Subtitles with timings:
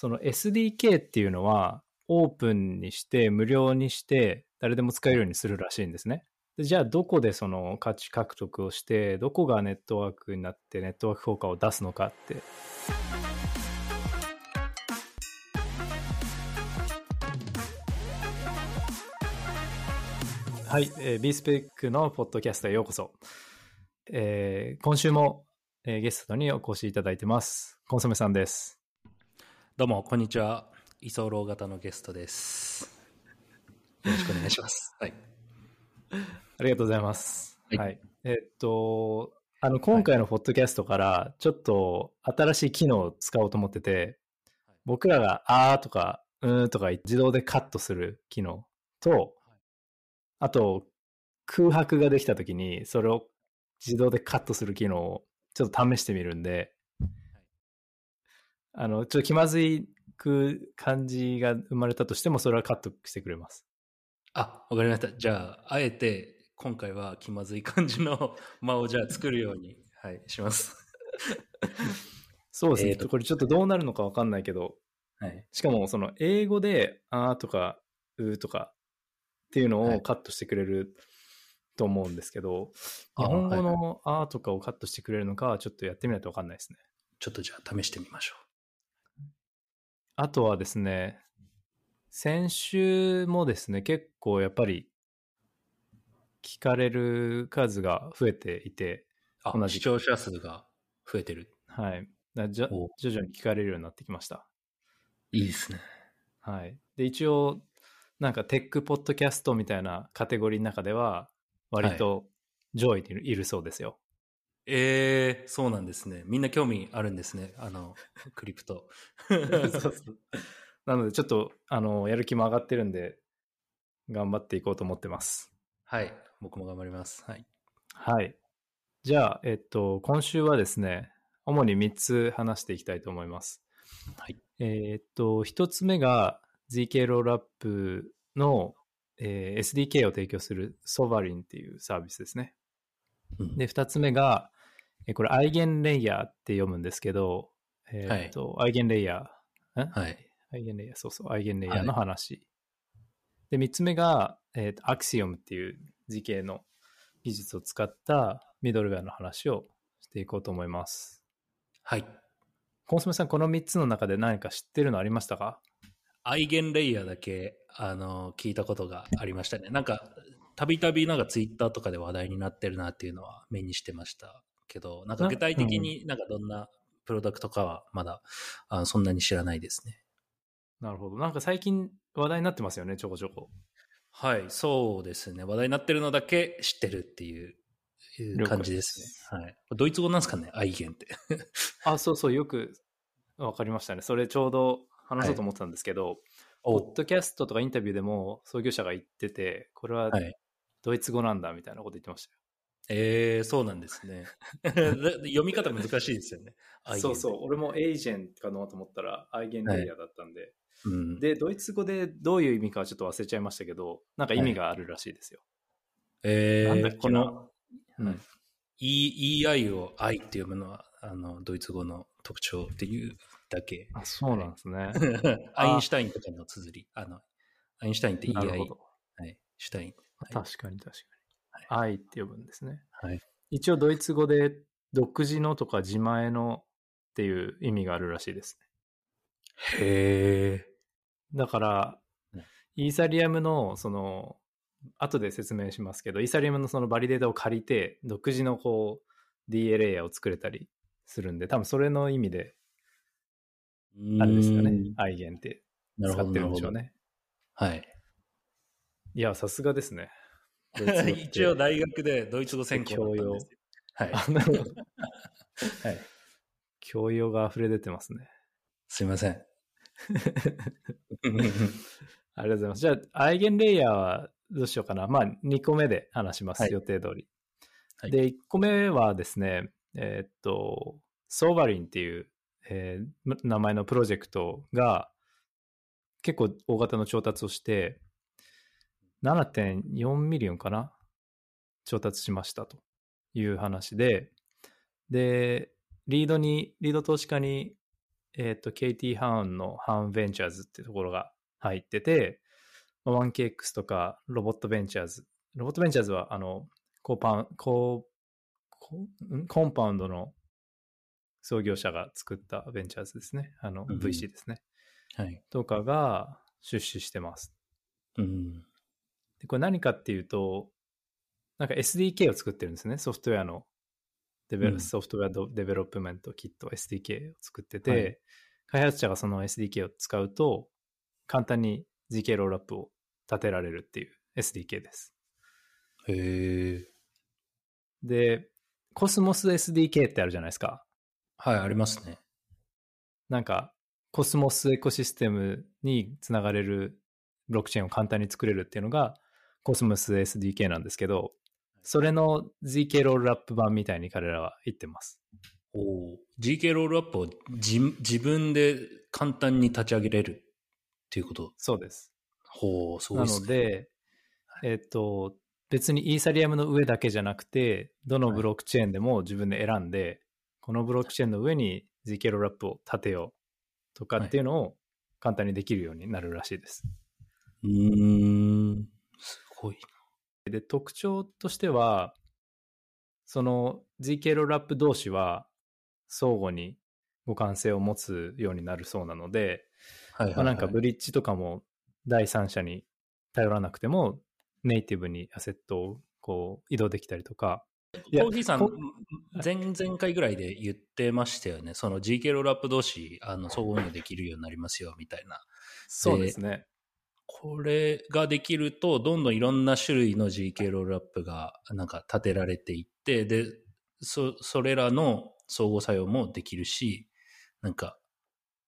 [0.00, 6.24] その SDK っていうのは、オープンにして無料にして誰でも使えるようにするらしいんですね。
[6.56, 12.36] じゃあどこでその価値獲得をしてどこがネットワークになってネットワーク効果を出すのかって。
[20.68, 23.10] はい、えー、B スペックのポッドキャストへようこそ、
[24.12, 25.44] えー、今週も、
[25.84, 27.80] えー、ゲストにお越しいただいてます。
[27.88, 28.77] コンソメさんです。
[29.78, 30.66] どうもこんにちは
[31.00, 32.90] 居候型のゲストです。
[34.02, 34.96] よろしくお願いします。
[34.98, 35.14] はい。
[36.58, 37.60] ありがとうございます。
[37.70, 37.78] はい。
[37.78, 44.18] はい、えっと、あの、今回のポッドキャストから、ちょっと新しい機能を使おうと思ってて、
[44.84, 48.66] 僕らが、あーとか、うーんとか自動でカットする機能
[48.98, 49.34] と、
[50.40, 50.88] あと、
[51.46, 53.28] 空白ができたときに、それを
[53.86, 56.72] 自動でカットする機能をちょっと試してみるんで、
[58.72, 63.66] あの、ちょっと気まずいく感じが生まれたとしても、それはカットしてくれます。
[64.34, 65.12] あ、わかりました。
[65.12, 70.76] じゃあ、あえて今回は気まずい感じの 間をじゃあ作るように、はい、します。
[72.50, 72.90] そうですね。
[72.92, 74.76] えー、これちょっとどうなるのかわかんないけど、
[75.20, 77.80] はい、しかもその英語で、あーとか、
[78.16, 78.72] うーとか
[79.46, 80.96] っていうのをカットしてくれる
[81.76, 82.72] と思うんですけど、
[83.14, 86.78] はい、日本語のあーとかをカットしてくれるのかはちょっとやってみないとわかんないですね。
[87.20, 88.47] ちょっとじゃあ試してみましょう。
[90.20, 91.20] あとはですね、
[92.10, 94.90] 先週もですね、結構やっぱり
[96.42, 99.06] 聞かれる数が増えていて、
[99.44, 100.66] あ、同じ視聴者数が
[101.10, 101.56] 増えてる。
[101.66, 102.08] はい。
[102.50, 104.48] じゃ徐々に聞かれるようになってきました。
[105.32, 105.80] いいですね。
[106.40, 106.78] はい。
[106.96, 107.62] で、一応、
[108.18, 111.30] なんかテックポッドキャストみたいなカテゴリーの中では、
[111.70, 112.26] 割と
[112.74, 114.00] 上位にいるそうですよ。
[114.68, 116.24] はい、えー、そうなんですね。
[116.26, 117.54] みんな興味あるんですね。
[117.56, 117.94] あの、
[118.36, 118.86] クリプト。
[120.84, 123.18] なので、ちょっと、あの、やる気も上がってるんで、
[124.10, 125.50] 頑張っていこうと思ってます。
[125.84, 126.12] はい。
[126.40, 127.24] 僕も頑張ります。
[127.24, 127.46] はい。
[127.94, 128.36] はい。
[129.04, 131.10] じゃあ、えっと、今週はですね、
[131.46, 133.62] 主に3つ話していきたいと思います。
[134.18, 134.38] はい。
[134.58, 138.74] えー、っと、1つ目が ZK ロールアップの、
[139.18, 142.54] えー、SDK を提供するソバリンっていうサービスですね。
[143.38, 144.50] うん、で、2つ目が、
[145.06, 147.50] えこれ、アイゲンレイヤーって読むんですけど、
[147.90, 150.18] えー、っと、はい、アイゲンレイヤー、はい。
[150.52, 152.34] アイゲンレイヤー、そうそう、アイゲンレイヤーの話。
[152.34, 155.78] はい、で、3つ目が、えーと、アクシオムっていう
[156.08, 156.64] 図形の
[157.22, 159.64] 技術を使ったミドルウェアの話を
[160.00, 161.22] していこうと思います。
[161.82, 162.04] はい。
[162.86, 165.60] コンソメさん、この3つの中で何か知ってるのありましたか？
[166.24, 169.70] アイゲンレイヤーだけ、あの、聞いたことがありましたね。
[169.70, 170.02] なんか、
[170.58, 176.68] たびたびなんかツイッターとかで話題になってるなっていうのは目にしてましたけど、なんか具体的になんかどんな
[177.04, 178.22] プロダクトかはまだ、
[178.68, 180.02] あそんなに知らないですね。
[180.80, 181.18] なるほど。
[181.18, 183.50] なんか最近話題になってますよね、ちょこちょこ。
[184.10, 185.44] はい、そうですね。
[185.44, 187.54] 話題になってるのだけ知ってるっていう
[188.46, 189.00] 感じです
[189.32, 189.38] ね。
[189.38, 189.56] はい。
[189.76, 191.08] ドイツ語なんですかね、アイゲンって。
[191.84, 192.74] あ、そうそう、よく
[193.36, 194.02] わかりましたね。
[194.02, 196.16] それちょうど話そうと思ってたんですけど、はい、
[196.64, 200.10] ポッドキャストとかインタビューでも創業者が言ってて、これは
[200.82, 202.38] ドイツ語なんだみたいなこと言ってましたよ。
[202.88, 204.24] ええー、そうなんですね。
[204.64, 206.54] 読み方難しいですよね。
[206.98, 207.38] そうそう。
[207.42, 210.52] 俺もエージェンかなと思ったら、アイゲンレイヤーだったんで、はい
[210.86, 215.40] うん、で、ドイツ語でどういう意味かはちょっと忘れちゃいましたけど、なんか意味があるらしいですよ。
[215.40, 217.48] はい、えー、なんだっけな。
[217.98, 218.20] うん、
[218.78, 223.16] e、EI を I って読むのは、あの、ドイツ語の特徴っていう
[223.50, 223.88] だけ。
[223.94, 224.92] あ、そうなんですね。
[225.54, 226.88] アインシュタインとかの綴り。
[226.94, 227.20] あの、
[227.80, 228.34] アインシュタインって EI。
[228.36, 229.38] はい。
[229.58, 229.94] シュタイン。
[230.32, 231.17] 確かに確かに。
[231.68, 232.82] 愛って呼ぶんですね。
[232.92, 233.20] はい。
[233.50, 234.54] 一応ドイツ語で
[234.92, 236.64] 独自のとか自前のっ
[237.14, 239.84] ていう意味があるらしいですね。
[239.86, 240.66] へえ。
[241.34, 241.98] だから、
[242.76, 244.36] イーサリアムの、その、
[244.98, 250.68] 後で説明しますけど、イーサリアムのそのバリデータを借りて、独自のこう、DA レイヤーを作れたり
[251.06, 252.54] するんで、多分それの意味で、
[254.20, 255.64] あれですかね、アイゲンって
[256.00, 256.92] 使ってるんでしょうね。
[257.54, 257.82] はい。
[259.14, 260.10] いや、さすがですね。
[261.24, 263.26] 一応大学でドイツ語専攻だっ
[263.96, 264.04] た。
[264.04, 264.12] はい。
[264.12, 265.98] はい。
[266.80, 268.30] 教養が溢れ出てますね。
[268.88, 269.42] すいません。
[272.34, 272.80] ありがとうございます。
[272.80, 275.06] じゃあ、アイゲンレイヤーはどうしようかな。
[275.06, 277.26] まあ、2個目で話します、はい、予定通り。
[277.98, 280.96] はい、で、1個目はですね、えー、っと、
[281.28, 282.28] ソーバリンっていう、
[282.70, 285.10] えー、名前のプロジェクトが
[286.22, 288.00] 結構大型の調達をして、
[289.22, 290.92] 7.4 million かな？
[291.84, 292.78] 調達しましたと
[293.34, 294.30] いう話で、
[295.10, 295.70] で、
[296.06, 297.74] リードに、リード投資家に、
[298.36, 302.40] えっ、と、KT ハウンのハウンベンチャーズっていうところが入ってて、
[303.06, 306.68] 1KX とか Robot Ventures。Robot Ventures は、あの、
[307.02, 308.02] コーパン、コー、
[308.78, 309.06] コ
[309.48, 310.32] Compound の
[311.42, 313.54] 創業者が作ったベンチャーズですね。
[313.60, 314.60] あの、うん VC ですね。
[315.16, 315.42] はい。
[315.50, 317.52] とかが出資してます。
[318.18, 318.62] うん。
[319.40, 320.68] で、これ何かっていうと、
[321.58, 322.98] なんか SDK を作ってるんですね。
[322.98, 323.64] ソフトウェアの
[324.48, 328.18] デベロ、うん software development kit SDK を作ってて、はい
[328.70, 330.68] 開発者がその SDK を使うと、
[331.26, 332.90] 簡単に GK ロールアップを
[333.30, 335.14] 立てられるっていう SDK です。
[336.06, 336.90] へえ。
[338.02, 338.50] で、
[338.94, 340.84] Cosmos SDK ってあるじゃないですか。
[341.38, 342.18] はい、ありますね。
[343.28, 343.72] なんか、
[344.10, 346.98] コスモスエコシステムにつながれる
[347.48, 349.14] ブロックチェーンを簡単に作れるっていうのが、
[349.68, 351.32] Cosmos SDK なんですけど、
[351.82, 355.20] それの ZK ロールアップ版みたいに彼らは言ってます。
[355.74, 356.18] おお。
[356.40, 358.78] GK ロールアップを自自分で
[359.10, 361.52] 簡単に立ち上げれるっていうこと？
[361.58, 362.14] そうです。
[362.48, 363.46] ほう、すごないですね。
[363.46, 363.88] ので、
[364.64, 365.34] えっと、
[365.68, 370.22] 別に Ethereum の上だけじゃなくて、どのブロックチェーンでも自分で選んで、
[370.62, 374.76] このブロックチェーンの上に ZK ロールアップを立てようとかっていうのを
[375.20, 376.84] 簡単にできるようになるらしいです。
[377.64, 378.86] うーん。
[379.58, 379.78] すごい
[380.50, 382.14] で、特徴としては、
[383.26, 385.46] その ZK ロールアップ同士は
[386.08, 386.78] 相互に
[387.26, 389.64] 互換性を持つようになるそうなので、
[390.18, 390.24] な。
[390.26, 390.54] はいはい、まあ、はい。
[390.56, 391.62] なんかブリッジとかも
[392.06, 392.84] 第三者に
[393.34, 394.20] 頼らなくても
[394.64, 397.64] ネイティブにアセットをこう移動できたりとか。
[397.94, 398.70] コーヒーさんこ、
[399.42, 401.72] 前々回ぐらいで言ってましたよね。
[401.74, 405.40] その GK ロールアップ同士、あの、相互運用できるようになりますよ、みたいな。
[405.88, 406.66] そうですね。
[407.30, 413.44] これができると、どんどんいろんな種類の GK ロールアップが、なんか立てられていって、で、
[414.00, 417.06] そ、それらの相互作用もできるし、
[417.60, 417.98] なんか、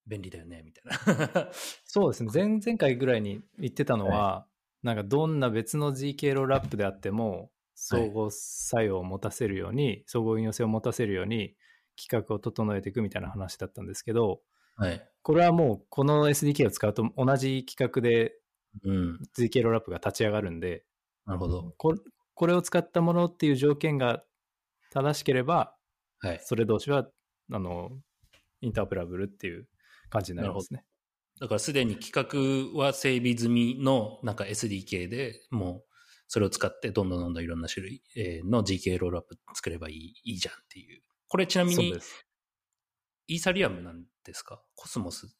[0.06, 1.50] 便利だよね、みたいな。
[1.84, 2.30] そうですね。
[2.32, 4.46] 前々回ぐらいに言ってたのは、
[4.82, 11.56] なんかどんな別の GK ロールアップであっても、相互作用を持たせるように、相互運用性を持たせるように、
[11.96, 14.42] 企画を整えていくみたいな話だったんですけど、
[14.76, 15.06] はい。
[15.22, 18.39] これはもうこの SDK を使うと同じ企画で
[18.84, 19.18] うん。
[19.36, 20.84] ZK ロールアップが立ち上がるんで、
[21.26, 21.74] なるほど。
[21.76, 21.94] こ
[22.34, 24.24] これを使ったものっていう条件が
[24.90, 25.76] 正しければ、
[26.20, 26.40] はい。
[26.42, 27.08] それ同士は、
[27.52, 27.90] あの、
[28.60, 29.68] インターオペラブルっていう
[30.08, 30.84] 感じになりますね。
[31.40, 35.84] だからすでに企画は整備済みのなんか SDK でもう
[36.28, 41.02] それを使ってどんどんどんどんいろんな種類えーの GK ロールアップ作ればいいいいじゃんっていう。
[41.28, 41.94] これちなみに。
[43.28, 44.60] イーサリアムなんですか？
[44.74, 45.34] コスモス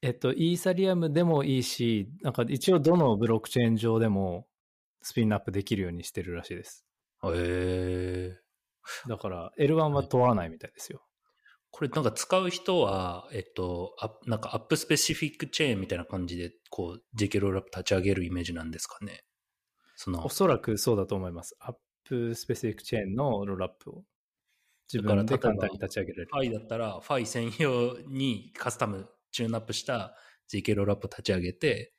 [0.00, 4.46] えっと、イーサリアムでもいいし、なんか一応どのブロックチェーン上でも
[5.02, 6.86] スピンアップできるようにしてるらしいです。
[7.24, 8.38] へえ。
[9.08, 11.02] だから、L1 は問わないみたいですよ。
[11.70, 19.24] これなんか使う人は、えっと、あなんか app specific chain みたいな感じで、こう GK ロールアップ立ち上げるイメージなんですかね。
[19.96, 21.56] そのお、そらくそうだと思います。
[21.60, 24.04] app specific chain の rollup を
[24.92, 26.30] 自分で簡単に立ち上げられる。
[26.32, 30.14] DeFi だったら、 DeFi 専用にカスタム、チューンアップした
[30.52, 31.92] GK ロールアップ立ち上げて、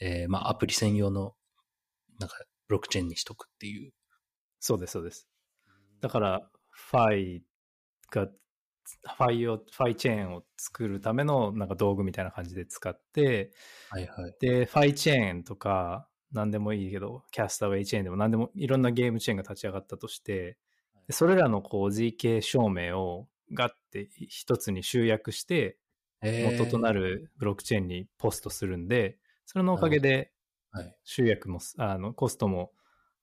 [0.00, 1.34] えーまあアプリ専用の、
[2.18, 2.36] なんか、
[2.68, 3.92] ブロックチェーンにしとくっていう。
[4.60, 5.28] そうです、そうです。
[6.00, 7.44] だから、ファイ
[8.10, 13.52] が、ファイを、ファイチェーンを作るためのなんか道具みたいな感じで使って、
[13.90, 14.36] はいはい。
[14.40, 20.58] で、ファイチェーンとか、何でもいいけど、キャスターウェイチェーンでも何でもいろんなゲームチェーンが立ち上がったとして、
[21.06, 25.78] でそれらのこう ZK 証明をガッて一つに集約して、
[26.22, 27.00] 元となる。
[27.00, 30.32] るブロックチェーンにポストするんで、それのおかげで
[30.76, 30.96] はい。
[31.04, 32.70] 集約も、あの、コストも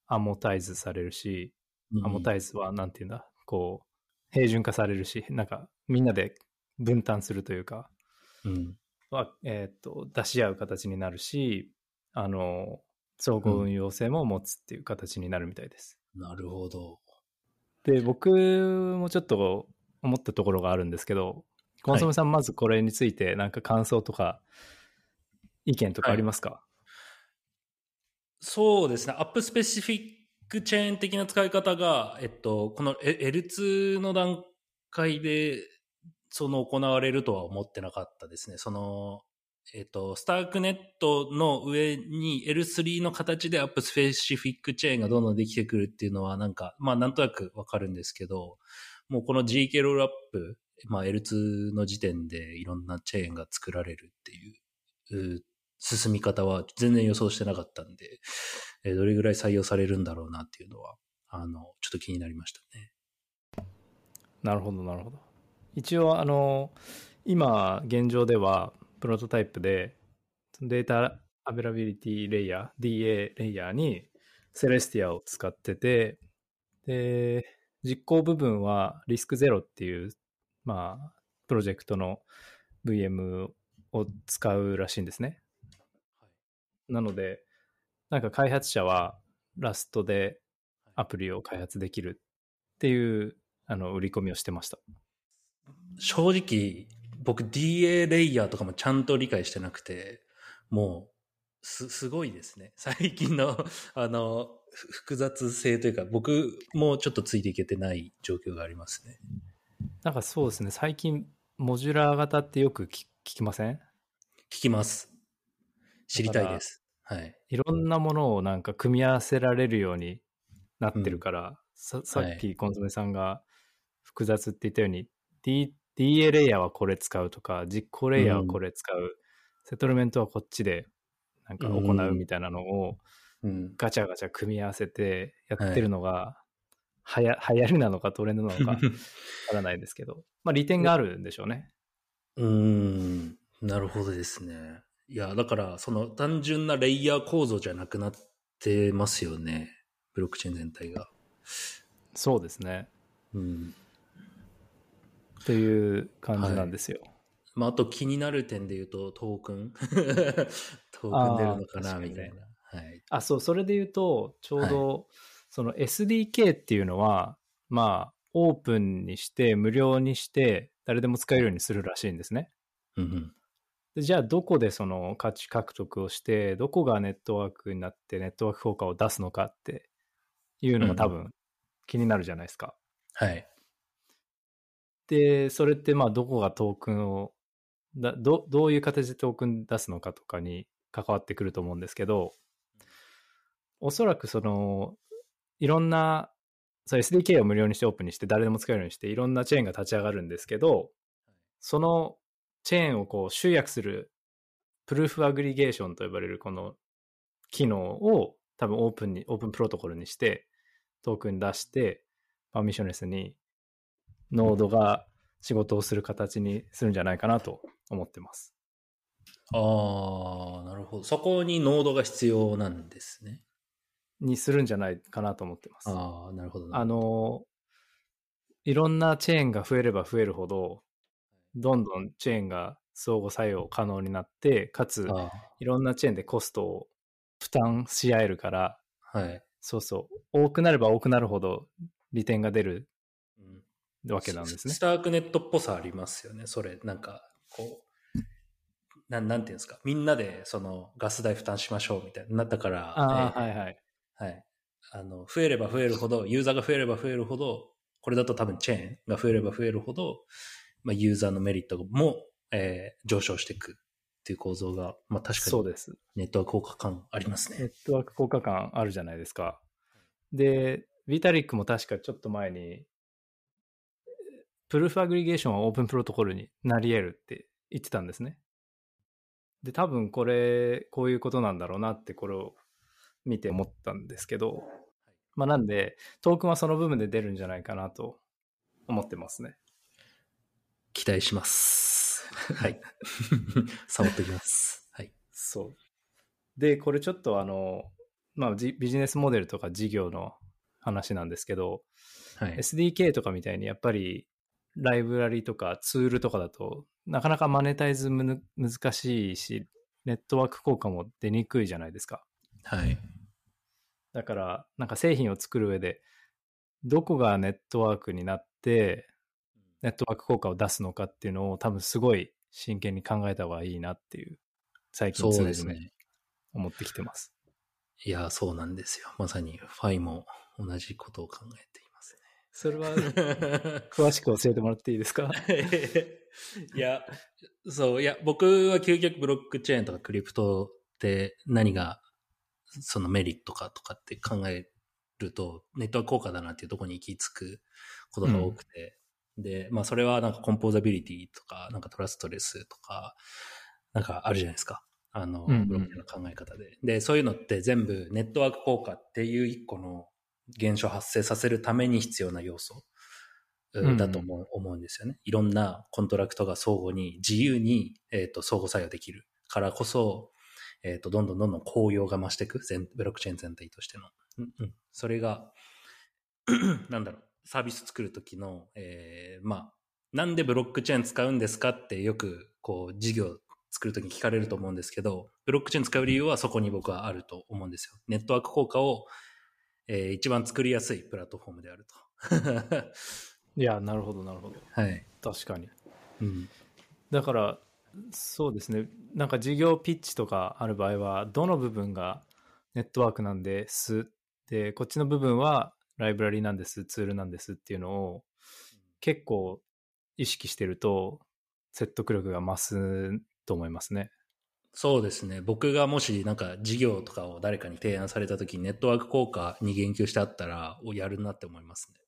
[0.08, 1.54] アモタイズされるし、
[2.04, 3.88] アモタイズはなんていうんだ、こう、
[4.32, 6.34] 平準化されるし、なんかみんなで
[6.80, 7.90] 分担するというか、
[8.46, 8.76] うん。
[9.12, 11.72] は、えっ、と、出し合う形になるし、
[12.14, 12.82] あの、
[13.20, 16.00] 総合運用性も持つっていう形になるみたいです。
[16.16, 17.00] なるほど。
[17.84, 19.68] で、僕もちょっと
[20.02, 21.46] 思ったところがあるんですけど、
[21.84, 24.42] コンソメさん、まずこれについて、なんか感想とか、
[25.66, 26.64] 意見とかありますか、
[28.40, 29.16] そうですね。
[29.18, 30.02] アップスペシフィッ
[30.50, 34.44] クチェーン的な使い方が、えっと、この L2 の段
[34.92, 35.60] 階で、
[36.30, 38.58] その行われるとは思ってなかったですね。
[38.58, 39.22] その、
[39.74, 48.58] えっと、スタークネットの上に L3 の形でアップスペシフィックチェーンがどんどんできてくるっていうのは、なんか、まあなんとなくわかるんですけど、
[49.10, 50.58] もうこの GK ロールアップ、
[50.88, 55.44] まあ L2 の時点でいろんなチェーンが作られるっていう、
[55.80, 58.20] 進み方は全然予想してなかったんで、
[58.86, 60.96] えどれぐらい採用されるんだろうなっていうのは、
[61.30, 62.92] あの、ちょっと気になりましたね。
[64.44, 65.20] なるほど、なるほど。
[65.76, 66.72] 一応、あの、
[67.26, 69.98] 今、現状では、プロトタイプで、
[70.62, 74.04] データアベラビリティレイヤー、DA レイヤーに、
[74.54, 76.20] セレスティアを使ってて、
[76.86, 77.53] で、
[77.84, 80.10] 実行部分はリスクゼロっていう、
[80.64, 81.14] まあ、
[81.48, 82.20] プロジェクトの
[82.86, 83.50] VM
[83.92, 85.40] を使うらしいんですね。
[86.90, 87.42] なので、
[88.10, 89.18] なんか開発者は
[89.58, 90.40] ラストで
[90.96, 92.22] アプリを開発できる
[92.76, 93.36] っていう
[93.66, 94.78] あの売り込みをしてました。
[96.00, 96.88] 正直、
[97.24, 100.22] 僕 DA レイヤーとかもちゃんと理解してなくて、
[100.70, 101.13] もう、
[101.64, 102.74] す、 すごいですね。
[102.78, 103.58] 最近の、
[103.96, 104.60] あの、
[104.92, 109.20] 複雑性というか、僕もちょっとついていけてない状況がありますね。
[110.04, 111.28] なんかそうですね、最近、
[111.58, 113.80] モジュラー型ってよく聞きません？
[114.50, 115.12] 聞きます。
[116.08, 116.84] 知りたいです。
[117.04, 117.36] はい。
[117.50, 120.22] いろんなものをなんか組み合わせられるように
[120.80, 123.44] なってるから、うん、ささっきコンソメさんが
[124.02, 125.08] 複雑って言ったように、
[125.44, 129.10] D、DA レイヤーはこれ使うとか、実行レイヤーはこれ使う、うん、
[129.64, 130.88] セトルメントはこっちで
[131.48, 132.98] なんか行うみたいなのを、
[133.78, 136.38] ガチャガチャ組み合わせてやってるのが、
[137.04, 138.88] はや、流行りなのかトレンドなのか わか
[139.54, 141.70] らないですけど、まあ利点があるんでしょうね。
[142.38, 144.82] うん、なるほどですね。
[145.08, 148.14] いや、だから、その単純なレイヤー構造じゃなくなっ
[148.60, 149.70] てますよね。
[150.14, 151.10] ブロックチェーン全体が。
[152.16, 152.90] そうですね。
[153.34, 153.76] うん。
[155.46, 157.00] という感じなんですよ。
[157.02, 157.13] はい、
[157.56, 159.74] まあ、あと気になる点で言うと、トークン
[160.92, 162.48] トークン出るのかな、みたいな。
[162.62, 163.04] はい。
[163.10, 165.04] あ、そう、それで言うと、ちょうど、はい、
[165.50, 167.38] その SDK っていうのは、
[167.70, 172.52] まあ、オープンにして、無料にして、誰でも使えるようにするらしいんですね。
[172.98, 173.36] うん、うん
[173.96, 179.90] でじゃあどこでその価値獲得をしてどこがネットワークになってネットワーク効果を出すのかって
[180.62, 181.30] いうのが多分
[181.86, 182.76] 気になるじゃないですか。
[183.22, 183.48] うん、はい。
[185.08, 187.33] でそれってまあどこがトークンを
[187.98, 192.34] だどどういう形でトークン出すのかとかに関わってくると思うんですけど
[193.80, 194.96] おそらくその
[195.60, 196.32] いろんな
[196.86, 200.90] そ SDK を無料にしてオープンにして誰でも使えるようにしていろんなチェーンが立ち上がるんですけど
[201.60, 202.16] その
[202.64, 204.12] チェーンをこう集約する
[204.86, 206.76] プルーフアグリゲーションと呼ばれるこの
[207.52, 210.48] 機能を多分オープンに、オープンプロトコルにして
[211.04, 212.02] トークン出して
[212.52, 213.36] パーミッションレスに
[214.32, 215.06] ノードが
[215.44, 218.56] 仕事をする形にするんじゃないかなと思ってます。
[219.54, 221.04] ああ、なるほど。
[221.04, 223.42] そこにノードが必要なんですね。
[224.22, 225.90] にするんじゃないかなと思ってます。
[225.90, 226.74] ああ、なるほど。
[226.74, 227.44] あの、
[228.64, 230.82] いろんなチェーンが増えれば増えるほど、
[231.56, 235.10] どんどんチェーンが相互作用可能になって、かつ、
[235.60, 236.88] いろんなチェーンでコストを
[237.42, 239.44] 負担し合えるから、はい。
[239.60, 240.46] そうそう。
[240.46, 241.68] 多くなれば多くなるほど
[242.14, 242.90] 利点が出る
[244.10, 244.74] わけなんですね。
[244.74, 246.48] スタークネットっぽさありますよね。
[246.48, 248.20] それ、なんか、こう、
[249.10, 249.80] なん、なんていうんですか。
[249.86, 252.46] みんなで、その、ガス代負担しましょうみたいな。
[252.46, 253.78] だから、あ、えー、はいはい。
[254.16, 254.46] はい。
[254.92, 260.26] あの、増えれば増えるほど、ユーザーが増えれば増えるほど、これだと多分チェーンが増えれば増えるほど、
[260.84, 262.18] まあ、ユーザーのメリットも、
[262.52, 267.58] えー、上昇していくっていう構造が、まあ、確かにそうですネットワーク効果感ありますね。
[267.60, 269.60] ネットワーク効果感あるじゃないですか。
[270.34, 272.86] で、ビタリックも確かちょっと前に、
[274.74, 278.40] プルーフアグリゲーションはオープンプロトコルになり得るって言ってたんですね。
[279.62, 282.56] で、多分これ、こういうことなんだろうなってこれを
[283.24, 284.64] 見て思ったんですけど、
[285.36, 288.18] まあなんで、トークンはその部分で出るんじゃないかなと
[288.88, 289.58] 思ってますね。
[290.94, 292.28] 期待します。
[292.58, 292.82] はい。
[293.88, 294.90] 触っておきます。
[294.92, 295.14] はい。
[295.32, 296.60] そう。
[296.60, 297.84] で、これちょっとあの、
[298.34, 300.34] まあ、ビジネスモデルとか事業の
[300.80, 301.84] 話なんですけど、
[302.38, 304.26] はい、SDK とかみたいにやっぱり
[304.76, 309.68] ライブラリとかツールとかだとなかなかマネタイズむ難しいし、
[310.06, 312.24] ネットワーク効果も出にくいじゃないですか。
[312.64, 312.98] はい。
[314.14, 316.02] だから、なんか製品を作る上で、
[316.84, 319.10] どこがネットワークになって、
[319.82, 324.38] ネットワーク効果を出すのかっていうのを多分すごい真剣に考えた方がいいなっていう、
[324.92, 325.92] 最近常々、ね、
[326.54, 327.34] 思ってきてます。
[328.06, 329.14] いや、そうなんですよ。
[329.18, 330.26] まさにファイも
[330.58, 331.83] 同じことを考えて。
[332.54, 332.96] それは、
[333.92, 335.30] 詳しく教えてもらっていいですか？
[336.76, 337.02] いや、
[337.68, 340.70] そう、いや、僕は究極ブロックチェーンとかクリプトっ
[341.00, 342.00] て何が
[342.66, 344.70] そのメリットかとかって考え
[345.20, 347.62] ると、ネットワーク効果だなっていうところに行き着く
[348.12, 348.98] ことが多くて、
[349.38, 353.16] で、まあそれはなんかコンポーザビリティとか、なんかトラストレスとか、
[353.94, 354.86] なんかあるじゃないですか。
[355.12, 356.86] あの、ブロックの考え方で、うんうん。
[356.86, 360.08] で、そういうのって全部ネットワーク効果っていう一個の
[360.50, 362.84] 現象を発生させるために必要な要素
[363.98, 365.18] だと思う,、思うんですよね。
[365.24, 370.32] いろんなコントラクトが相互に自由に、えー、と相互作用できるからこそ、
[370.84, 374.04] えっ、と、どんどんどんどん効用が増していく、全ブロックチェーン全体としての。
[374.40, 375.52] うんうん、それが、
[376.90, 379.74] なんだろう、サービス作るときの、えー、まあ、
[380.12, 383.38] なんでブロックチェーン使うんですかってよく、こう、事業
[383.72, 387.98] 作るときに聞かれると思うんですけど、ブロックチェーン使う理由はそこに僕はあると思うんですよ。
[388.08, 389.06] ネットワーク効果を、
[389.88, 391.96] えー、一番作りやすいプラットフォームであると。
[393.56, 394.56] いや、なるほど、なるほど。
[394.72, 395.06] はい。
[395.22, 395.70] 確かに。
[396.22, 396.50] うん。
[397.12, 397.60] だから、
[398.12, 398.90] そうですね。
[399.14, 402.24] なんか事業ピッチとかある場合は、どの部分が
[402.74, 404.10] ネットワークなんです？
[404.48, 408.24] で、こっちの部分はライブラリなんです、ツールなんですっていうのを
[409.00, 409.62] 結構
[410.18, 411.20] 意識してると
[411.72, 414.12] 説得力が増すと思いますね。
[414.74, 415.40] そうですね。
[415.40, 422.00] 僕がもしなんか事業とかを誰かに提案された時にネットワーク効果に言及してあったら、おやるなって思いますね。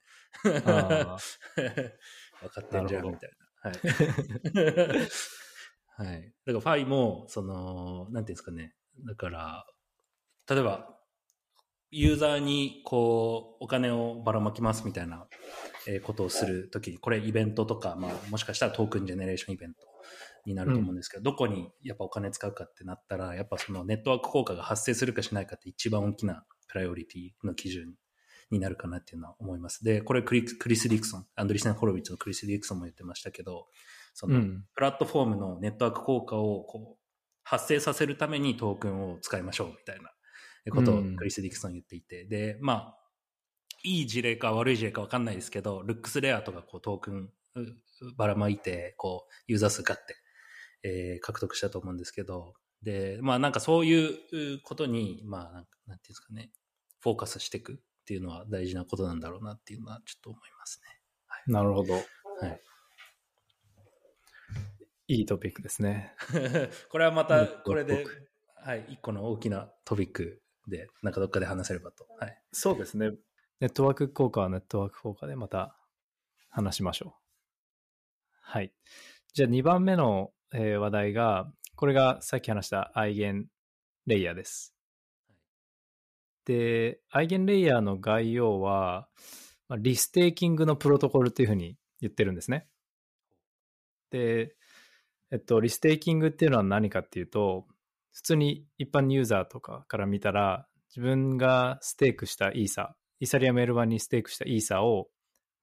[0.44, 3.32] 分かってんじゃんみたい
[3.64, 3.70] な。
[3.70, 3.80] はい。
[5.98, 6.34] はい。
[6.46, 8.76] だからファイも、その、なんていうんですかね。
[9.06, 9.66] だから、
[10.50, 11.00] 例えば、
[11.92, 15.28] ユーザーにこう、お金をばらまきますみたいな
[16.04, 19.88] ことをするときに、これイベントとか、まあもしかしたらトークンジェネレーションイベント
[20.46, 27.94] になると思うんですけど、うん、どこにやっぱお金使うかってなったら、やっぱそのネットワーク効果が発生するかしないかって一番大きなプライオリティの基準
[28.52, 29.84] になるかなっていうのは思います。
[29.84, 33.68] で、これクリクリス・ディクソン、アンドリセン・ホロビッツのクリス・ディクソンも言ってましたけど、
[34.14, 34.42] その、
[34.76, 37.06] プラットフォームのネットワーク効果をこう
[37.44, 40.12] 発生させるためにトークンを使いましょうみたいな
[40.72, 42.98] ことをクリス・ディクソン言っていて、で、まあ、
[43.84, 47.30] いい事例か悪い事例か分かんないですけど、ルックスレアとかこうトークン
[48.18, 50.16] ばらまいて、こう、ユーザー数ガって、
[50.86, 56.52] えー、獲得したと思うんですけど、で、まあなんかそういうことに、まあなんか、なんていうんですかね、
[57.02, 57.76] フォーカスしていくっ
[58.06, 61.00] ていうのは大事なことなんだろうなっていうのはちょっと思いますね。
[61.26, 61.94] はい、なるほど。
[61.94, 62.00] は
[62.48, 62.62] い。
[65.08, 66.16] いいトピックですね。
[66.90, 68.06] これはまた、これで、
[68.56, 72.08] はい、一個の大きなトピックで、なんかどっかで話せればと。
[72.20, 72.42] はい。
[72.52, 73.12] そうですね。
[73.60, 75.78] ネットワーク効果はネットワーク効果でまた
[76.50, 77.26] 話しましょう。
[78.42, 78.74] はい。
[79.34, 83.48] じゃあ2番目の、えー、話題が、これがさっき話したアイゲン
[84.06, 84.74] レイヤーです。
[86.46, 89.08] で、 EigenLayer の概要は、
[89.68, 92.68] まあ、 restaking のプロトコルっていうふうに言ってるんですね。
[94.12, 94.56] で、
[95.32, 97.66] えっと、 restaking っていうのは何かっていうと、
[98.12, 105.10] 普通に一般ユーザーとかから見たら、自分が stake したイーサ、イーサリアム L1 に stake したイーサを、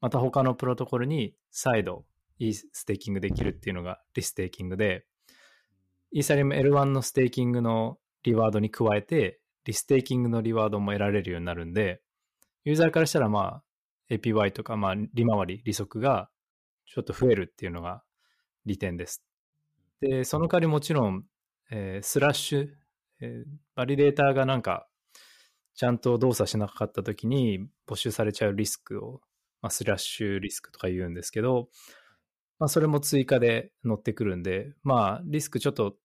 [0.01, 2.05] また他のプロトコルに再度
[2.43, 5.05] restaking できるっていうのが restaking で、
[6.11, 12.03] イーサリアム L1 のステーキングのリワードに加えて、リステーキングのリワードも得られるようになるんで、
[12.65, 13.63] ユーザーからしたらま
[14.11, 16.31] あ APY とかまあ利回り、利息が
[16.87, 18.03] ちょっと増えるっていうのが
[18.67, 19.23] 利点です。
[20.01, 21.25] で、その代わりもちろん、
[21.71, 22.69] えー、スラッシュ、
[23.21, 24.89] えー、バリデーターがなんか、
[25.75, 29.21] ちゃんと動作しなかった時に没収されちゃうリスクを、
[29.63, 31.69] まあ、スラッシュリスクとか言うんですけど、
[32.63, 35.97] まあ、それも追加で乗ってくるんで、まあ、リスクちょっと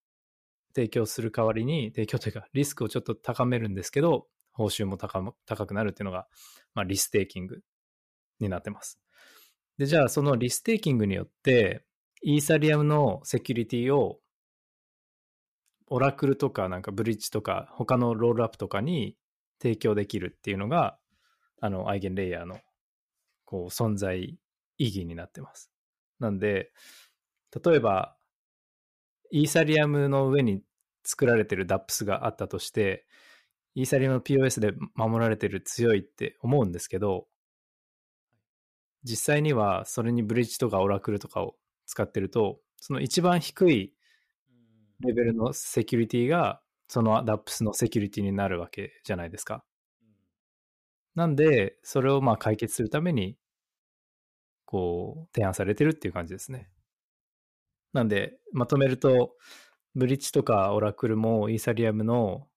[0.74, 6.26] 提供する代わりに、提供というか、リスクをちょっと高めるんですけど、報酬も高くなるっていうのが、
[6.74, 7.60] まあ、リステーキング
[8.40, 9.00] になってます。
[9.78, 11.84] で、じゃあ、そのリステーキングによって、
[12.24, 14.18] イーサリアムのセキュリティを
[15.86, 19.16] オラクルとかなんかブリッジとか他のロールアップとかに
[19.62, 20.98] 提供できるっていうのが
[21.62, 22.58] あのアイゲンレイヤーの
[23.46, 24.40] こう存在
[24.80, 25.72] 意義になってます。
[26.20, 26.72] なんで
[27.64, 28.16] 例えば
[29.32, 30.62] イーサリアムの上に
[31.04, 33.06] 作られてる DAPS があったとして
[33.76, 37.28] イーサリアムの POS で守られてる強いって思うんですけど
[39.04, 43.94] 実際にはそれにブリッジとかオラクルとかを使ってると、その一番低い
[45.00, 49.64] レベルのセキュリティが、その DApps のセキュリティになるわけじゃないですか。
[51.16, 53.38] なんで、それをまあ解決するために、
[54.68, 56.70] こう、提案されてるっていう感じですね。
[57.94, 59.36] なんで、まとめると、
[59.96, 62.48] ブリッジとかオラクルもイーサリアムの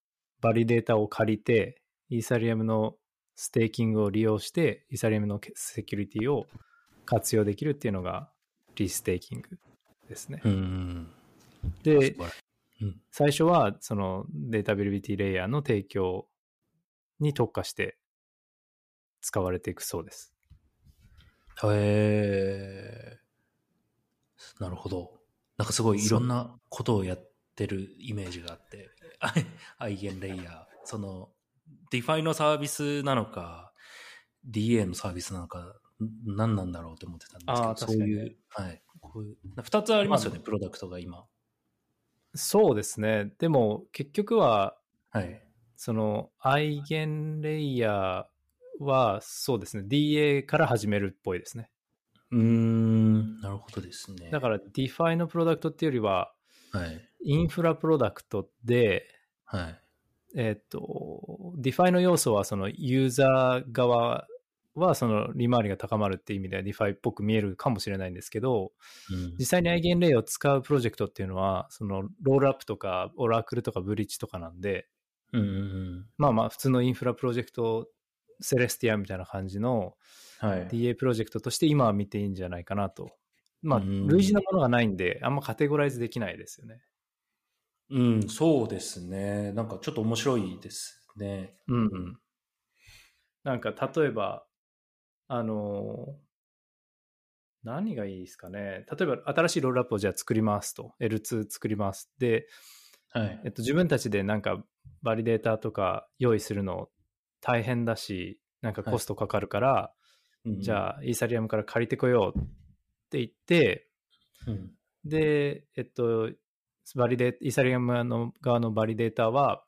[0.41, 2.97] バリデータを借りて、イーサリアムの
[3.37, 6.47] ステーキングを利用して、イーサリアムのセキュリティを
[7.07, 8.31] 活用できるっていうのが、
[8.75, 9.59] リステーキング
[10.09, 10.43] ですね。
[11.83, 12.17] で、
[12.83, 16.27] うん、最初はそのデータアベイラビリティレイヤーの提供
[17.21, 17.99] に特化して
[19.21, 20.35] 使われていくそうです。
[21.69, 25.21] へえー、なるほど。
[25.59, 28.91] なんかすごいいろんなことをやってるイメージがあって、
[29.79, 31.31] アイゲンレイヤー、その、
[31.91, 33.73] DeFi のサービスなのか、
[34.49, 35.79] DA のサービスなのか、
[36.25, 38.83] 何なんだろうと思ってたんですけど、そういう、はい。
[39.01, 41.27] こういう、二つありますよね、プロダクトが今。
[42.35, 43.33] そうですね。
[43.39, 44.79] でも結局は、
[45.11, 45.47] はい。
[45.77, 48.27] そのアイゲンレイヤー
[48.85, 49.85] はそうですね。
[49.87, 51.71] DA から始めるっぽいですね。
[52.33, 54.31] うーん、なるほどですね。
[54.31, 56.33] だから DeFi のプロダクトっていうよりは、
[56.73, 57.09] はい。
[57.23, 59.07] インフラプロダクトで、
[59.45, 59.81] はい。
[60.37, 64.27] えっ、と、DeFi の要素はそのユーザー側
[64.75, 68.73] はその利回りが高まるっていう意味では DeFi っぽく見えるかもしれないんですけど、
[69.11, 74.87] うん実際にアイゲンレイヤーを使うプロジェクトっていうのは、そのロールアップとかオラクルとかブリッジとかなんで、
[75.33, 77.89] うんうんまあまあ普通のインフラプロジェクト、
[78.41, 79.95] セレスティアみたいな感じの。
[80.43, 83.11] DA プロジェクトとして今は見ていいんじゃないかなと。
[83.63, 86.81] まあ、うん類似のものがないんで、あんまカテゴライズできないですよね。
[87.91, 89.53] うん、そうですね。
[89.53, 91.55] なんかちょっと面白いですね。
[91.69, 92.19] うんうん。
[93.45, 94.47] なんか例えば、
[95.29, 96.31] あのー
[97.63, 98.87] 何がいいですかね。
[98.91, 100.95] 例えば新しいロールアップをじゃあ作りますと。
[100.99, 102.11] L2 作ります。
[102.19, 102.47] で、
[103.11, 103.53] はいえっ。
[103.53, 104.65] と、自分たちでなんか
[105.03, 106.89] バリデータとか用意するの
[107.41, 109.93] 大変だし、なんかコストかかるから、
[110.47, 112.43] じあ、ゃあイーサリアムから借りてこようっ
[113.11, 113.89] て言って、
[114.47, 114.71] うん。
[115.05, 116.31] で、えっと、
[116.95, 119.65] バリデイーサリアムの側のバリデータは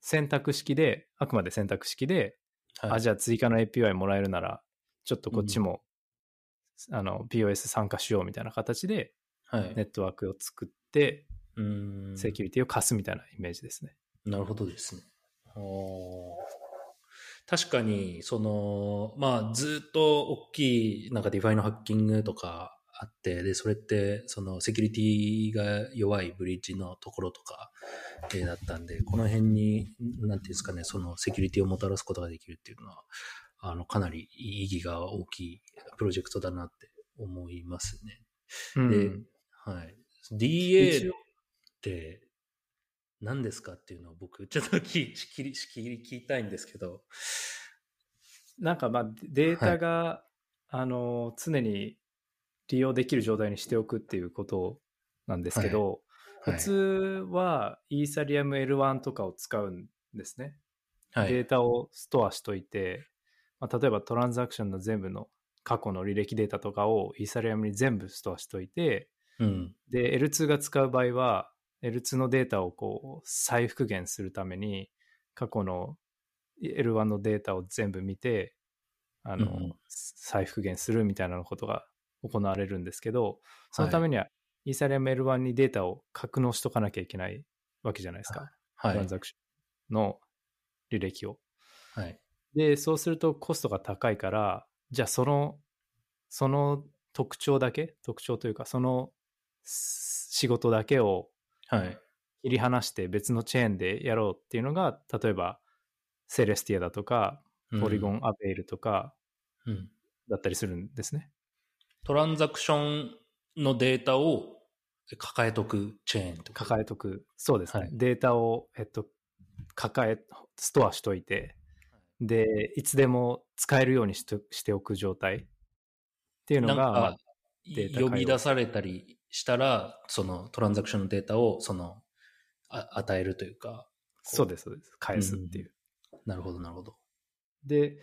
[0.00, 2.36] 選択式で、あくまで選択式で、
[2.78, 4.62] はい、あ、じゃあ追加の API もらえるなら、
[5.04, 5.82] ちょっとこっちも、
[6.90, 9.12] あの、 PoS 参加しようみたいな形で、
[9.46, 9.74] はい。
[9.74, 12.18] ネットワークを作って、うん。
[12.18, 13.96] セキュリティを貸すみたいなイメージですね。
[14.24, 15.02] なるほどですね。
[17.46, 27.70] 確かに、その、まあ、ずっと大きい、なんか DeFi のハッキングとかあって、で、それって、そのセキュリティが弱いブリッジのところとか、
[28.32, 33.02] えーだったんで、この辺に、なんていうんですかね、そのセキュリティをもたらすことができるっていうのは、
[33.58, 35.62] あの、かなり意義が大きい
[35.98, 38.22] プロジェクトだなって思いますね。
[38.76, 39.10] うんで
[39.66, 39.96] はい。
[40.32, 41.12] DA っ
[41.80, 42.23] て
[43.24, 47.04] 何ですかっていうのを僕、 ちょっと聞き聞き聞き聞きたいんですけど。
[48.58, 50.24] なんかまあデータが、
[50.68, 51.98] あの常に
[52.68, 54.80] 利用できる状態にしておくっていうこと
[55.26, 55.98] なんですけど、はい
[56.44, 56.72] 普通
[57.30, 60.54] はイーサリアム L1 とかを使うんですね。
[61.12, 61.32] はい。
[61.32, 63.08] データをストアしといて、
[63.60, 65.28] まあ、例えばトランザクションの全部の
[65.62, 69.08] 過去の履歴データとかをイーサリアムに全部ストアしといて、
[69.38, 69.74] うん。
[69.90, 71.50] で、L2 が使う場合は、
[71.82, 74.90] L2 のデータをこう再復元するために、
[75.34, 75.96] 過去の
[76.62, 78.56] L1 のデータを全部見て、
[79.22, 81.86] あの、うんうん再復元するみたいなことが
[82.22, 84.28] 行われるんですけど、そのためには、
[84.64, 87.44] イーサリアム L1 にデータを格納しとかなきゃいけない
[87.82, 88.50] わけじゃないですか。
[88.76, 88.92] はい。
[88.92, 89.36] トランザクショ
[89.92, 90.20] ンの
[90.90, 91.38] 履歴を。
[91.94, 92.20] はい。
[92.54, 95.58] で、そうするとコストが高いから、じゃあその、
[96.30, 99.12] その特徴だけ、特徴というか、その
[99.62, 101.33] す仕事だけをはい。
[101.70, 105.60] 切り離して別のチェーンでやろうっていうのが、例えば、
[106.28, 107.42] セレスティアだとか、
[107.80, 109.14] ポリゴンアベイルとか。
[110.28, 111.30] だったりするんですね。
[112.04, 113.16] トランザクション
[113.56, 114.58] のデータを
[115.18, 116.52] 抱えとくチェーンと？
[116.54, 116.64] か。
[116.64, 117.26] 抱えとく。
[117.36, 117.82] そうですね。
[117.84, 119.06] はいデータを、えっと、
[119.74, 120.18] 抱え、
[120.56, 121.56] ストアしといて、
[122.20, 125.46] で、いつでも使えるようにしておく状態っ
[126.46, 127.18] ていうのが、
[127.98, 132.00] 呼び出されたりしたら、そのトランザクションのデータを、その、
[132.68, 133.88] あ与えるというか。
[134.22, 134.92] そうです、そうです。
[135.00, 135.72] 返すっていう。
[136.24, 136.94] なるほど、なるほど。
[137.64, 137.98] で、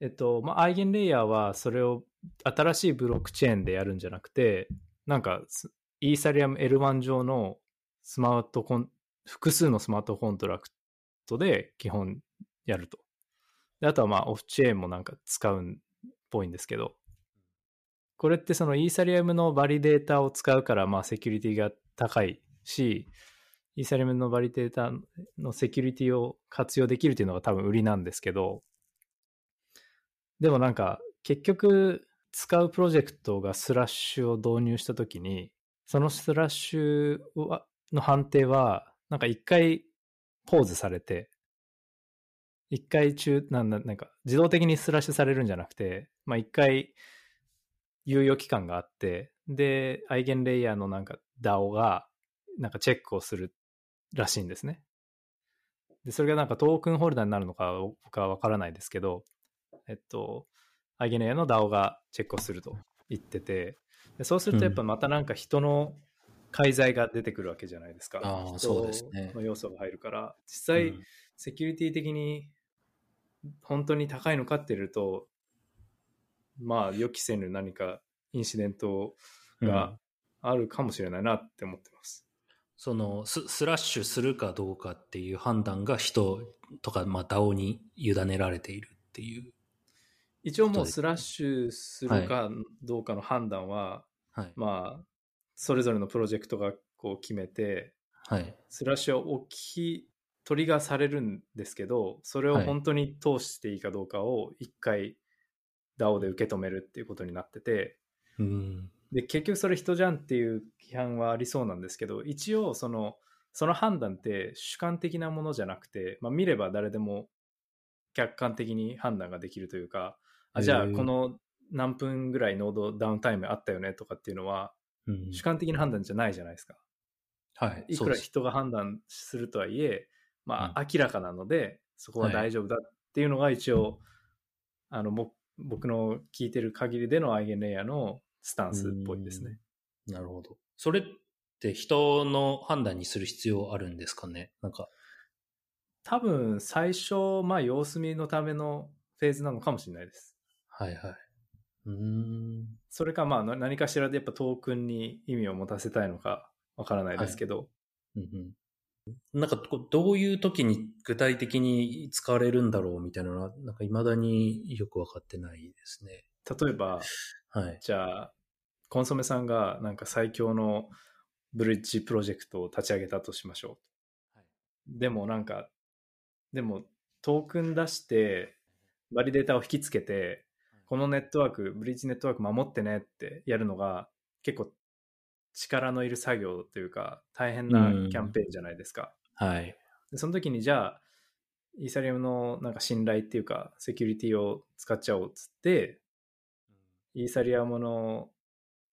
[0.00, 2.02] えっと、まあ、アイゲンレイヤーはそれを
[2.42, 4.66] 新しいブロックチェーンでやるんじゃなくて、
[5.06, 7.58] なんか、イーサリアム L1 上の
[8.02, 8.90] スマートコン、
[9.24, 10.68] 複数のスマートコントラク
[11.28, 12.18] トで基本
[12.66, 12.98] やると。
[13.80, 16.96] で、あとはまあ、オフチェーンもなんか使うんっぽいんですけど、
[18.16, 23.08] これってそのイーサリアムのバリデータを使うから、まあ、セキュリティが高いし、
[23.76, 24.92] イーサリアムのバリデータ
[25.38, 28.62] のセキュリティを活用できるというのが多分売りなんですけど、
[30.40, 35.50] でもなんか結局使うプロジェクトがスラッシュを導入したときに、
[35.86, 37.18] そのスラッシュ
[37.92, 39.84] の判定はなんか一回
[40.46, 41.30] ポーズされて、
[42.70, 46.92] 一回中、なんだ、なんか自動的にスラッシュされるんじゃなくて、まあ一回
[48.06, 52.06] 猶予期間があって、で、アイゲンレイヤーのなんか DAO が
[52.58, 53.54] なんかチェックをする
[54.12, 54.82] らしいんですね。
[56.04, 57.72] で、それがなんかトークンホルダーになるのか
[58.04, 59.24] 僕はわからないですけど、
[59.88, 60.46] えっと、
[60.98, 62.76] アイゲネアの DAO がチェックをすると
[63.08, 63.78] 言ってて、
[64.18, 65.94] でそうするとやっぱまたなんか人の
[66.50, 68.20] 介在が出てくるわけじゃないですか。
[68.22, 71.02] ああ人そうですねの要素が入るから、実際、うん
[71.36, 72.48] セキュリティ的に
[73.62, 75.26] 本当に高いのかっていうと、
[76.60, 78.00] まあ予期せぬ何か
[78.32, 79.14] インシデント
[79.62, 79.96] が
[80.42, 82.26] あるかもしれないなって思ってます。
[82.76, 86.40] そのススラッシュするかどうかっていう判断が人
[86.82, 89.52] とか、まあ、DAO に委ねられているっていう。
[90.42, 92.50] 一応もうスラッシュするか
[92.82, 94.52] どうかの判断は、はい。
[94.56, 95.04] まあ、
[95.56, 97.94] それぞれのプロジェクトがこう決めて、
[98.26, 98.54] はい。
[98.68, 100.08] スラッシュを起き、
[100.44, 105.16] トリガーされるんですけど、それを本当に通していいかどうかを一回
[105.98, 107.98] DAO で受け止めるっていうことになってて、
[108.38, 108.90] うん。
[109.12, 113.16] で、結局それ人じゃんっていう批判はありそうなんですけど、一応その、
[113.52, 117.28] その判断って主観的なものじゃなくて、まあ見れば誰でも
[118.12, 120.16] 客観的に判断ができるというか、
[120.52, 121.38] あじゃあこの
[121.70, 124.72] 何分ぐらいノードダウンタイムあったよねとかっていうのは
[125.06, 126.76] うん主観的な判断じゃないじゃないですか。
[127.56, 127.84] はい。
[127.88, 130.08] いくら人が判断するとはいえ、
[130.44, 134.00] まあう明らかなので、そこは大丈夫だっていうのが一応、
[134.90, 139.58] あの、僕僕の聞いてる限りでのアイゲンレイヤーのスタンスっぽいですね。
[140.06, 140.56] なるほど。
[140.76, 141.02] それっ
[141.60, 144.50] て人の判断にする必要あるんですかね？
[144.60, 144.88] なんか。
[146.02, 150.36] 多分最初、まあ様子見のためのフェーズなのかもしれないです。
[150.68, 151.16] はいはい。
[151.86, 152.66] うーん。
[152.90, 157.68] それかまあな何かしらでやっぱトークンに意味を持たせたいのかわからないですけど、
[158.16, 158.50] うんうん、
[159.32, 166.24] なんかどういう時に具体的に使われるんだろうみたいなのは、なんか未だによくわかってないですね。
[166.58, 167.00] 例えば、
[167.50, 167.78] はい。
[167.82, 168.32] じゃあ、
[168.88, 170.88] コンソメさんがなんか最強の
[171.52, 173.70] ブリッジプロジェクトを立ち上げたとしましょう。
[174.38, 174.46] はい
[174.86, 175.70] でもなんか、
[176.52, 176.84] でも
[177.22, 178.54] トークン出して、
[179.14, 180.44] バリデータを引きつけて、
[180.84, 184.08] このネットワーク、ブリッジネットワーク守ってねってやるのが
[184.42, 184.70] 結構
[185.54, 189.14] 力のいる作業というか大変なキャンペーンじゃないですか。
[189.34, 189.76] はい。
[190.10, 191.00] でその時にじゃあ、
[191.78, 196.00] イーサリアムのなんか信頼っていうかセキュリティを使っちゃおうっつって、
[197.14, 198.30] イーサリアムの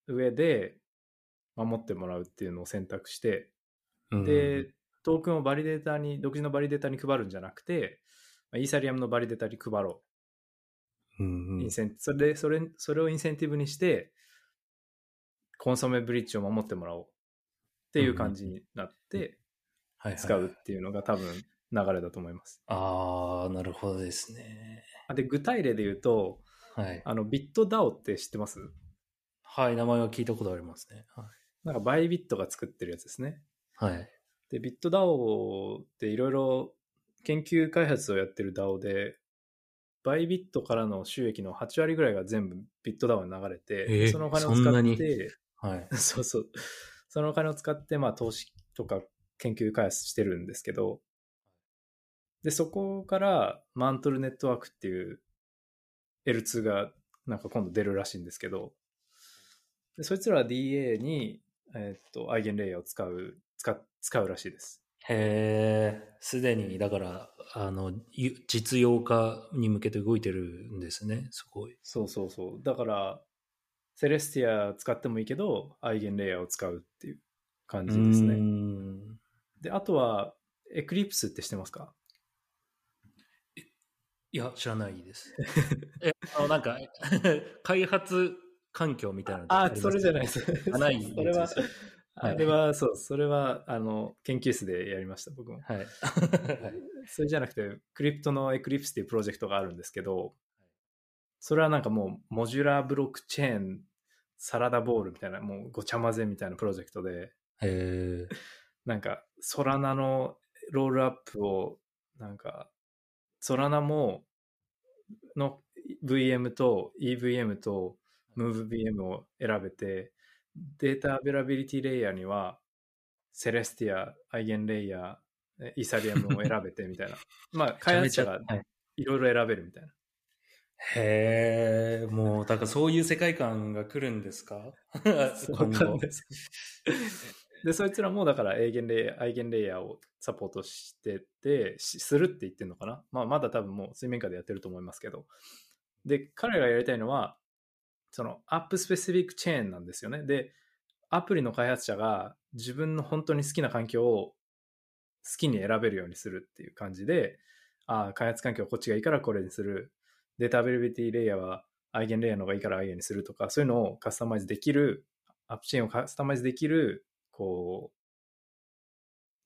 [0.08, 0.78] 上で
[1.56, 3.50] 守ってもらうっていうのを選択して、
[4.12, 8.02] うんで、トークンをバリデータに、独自のバリデータに配るんじゃなくて、
[8.52, 10.04] まあイーサリアムのバリデータに配ろ
[11.20, 11.64] うんうう。
[11.64, 14.12] イんンセンそれで、それ、それをインセンティブにして、
[15.64, 17.08] コンソメブリッジを守ってもらおうっ
[17.94, 19.38] ていう感じになって
[20.00, 21.24] はいはい使うっていうのが多分
[21.72, 22.64] 流れだと思います。
[22.66, 24.84] ああ、なるほどですね。
[25.08, 26.40] あで、具体例で言うと、
[26.76, 27.02] はい。
[27.06, 28.60] あの、ビットダオって知ってます？
[29.44, 31.06] はい、名前は聞いたことありますね。
[31.64, 33.44] なんかバイビットが作ってるやつですね。
[33.76, 33.92] はい。
[33.92, 34.10] はい。
[34.50, 36.74] で、ビット DAO っていろいろ
[37.24, 39.20] 研究開発をやってる DAO で、
[40.04, 45.30] バイビットからの収益の8割ぐらいが全部ビット DAO に流れて、えーそのお金を使って、
[45.62, 45.88] はい。
[45.96, 46.52] そうそう、
[47.08, 49.02] そのお金を使って、まあ投資とか
[49.38, 51.02] 研究開発してるんですけど、
[52.44, 55.22] で、そこからマントルネットワークっていう
[56.26, 56.92] L2 が
[57.28, 58.74] なんか今度出るらしいんですけど、
[59.98, 61.42] でそいつらは DA に、
[61.76, 64.82] えーっと、アイゲンレイヤーを使う、使使うらしいです。
[65.08, 71.78] へえ、すでに、だから、あの、ゆ実用化に向けて動いてるんですね、すごい。
[71.84, 72.64] そうそうそう。
[72.64, 73.22] だから、
[74.02, 77.20] セレスティア使ってもいいけど、アイゲンレイヤーを使うっていう
[77.68, 78.34] 感じですね。
[78.34, 79.20] ん
[79.62, 80.34] で、あとは、
[80.74, 81.94] エクリプスって知ってますか？
[84.32, 85.36] いや、知らないです。
[86.02, 86.80] え、あの、なんか、
[87.62, 88.34] 開発
[88.72, 90.48] 環境みたいなありますそれじゃないです。
[90.74, 91.48] あないそれは
[92.16, 95.62] あれは、そう、それは、あの、研究室でやりました、僕も。
[95.62, 95.78] はい。
[95.78, 95.88] はい
[97.06, 100.34] それじゃなくて、クリプトのエクリプスっていうプロジェクトがあるんですけど、
[101.40, 103.82] それはなんかもう、モジュラーブロックチェーン、
[104.44, 107.32] サラダボールみたいな、もうごちゃ混ぜみたいなプロジェクトで。
[108.88, 110.36] なんか、ソラナの
[110.72, 111.78] ロールアップを、
[112.18, 112.68] なんか、
[113.40, 114.26] ソラナも、
[115.36, 115.62] の
[116.04, 117.98] VM と EVM と
[118.36, 120.12] MoveVM を選べて、
[120.80, 122.60] データアベイラビリティレイヤーには、
[123.34, 127.18] セレスティア、アイゲンレイヤー、イーサリアムを選べてみたいな。
[127.54, 128.62] まあ、開発者がはい
[128.98, 129.94] いろいろ選べるみたいな。
[130.96, 134.74] へえ、もう、だからそういう世界観が来るんですか？
[135.56, 136.00] 今後。
[137.64, 143.04] で、そいつらもだからアイゲンレイヤー、アイゲンレイヤーをサポートしてて、しするって言ってんのかな？
[143.12, 145.28] まあ、まだ多分もう水面下でやってると思いますけど。
[146.06, 147.38] で、彼らがやりたいのは、
[148.10, 150.24] そのアップスペシフィックチェーンなんですよね。
[150.24, 150.52] で、
[151.10, 154.36] アプリの開発者が自分の本当に好きな環境を好
[155.38, 157.38] きに選べるようにするっていう感じで、
[157.86, 159.94] ああ、開発環境こっちがいいからこれにする。
[160.42, 165.06] データアベラビティレイヤーはアイゲンレイヤーの方がいいからアイゲンにするとか、そういうのをカスタマイズできる、
[165.48, 167.98] アップチェーンをカスタマイズできる、こう、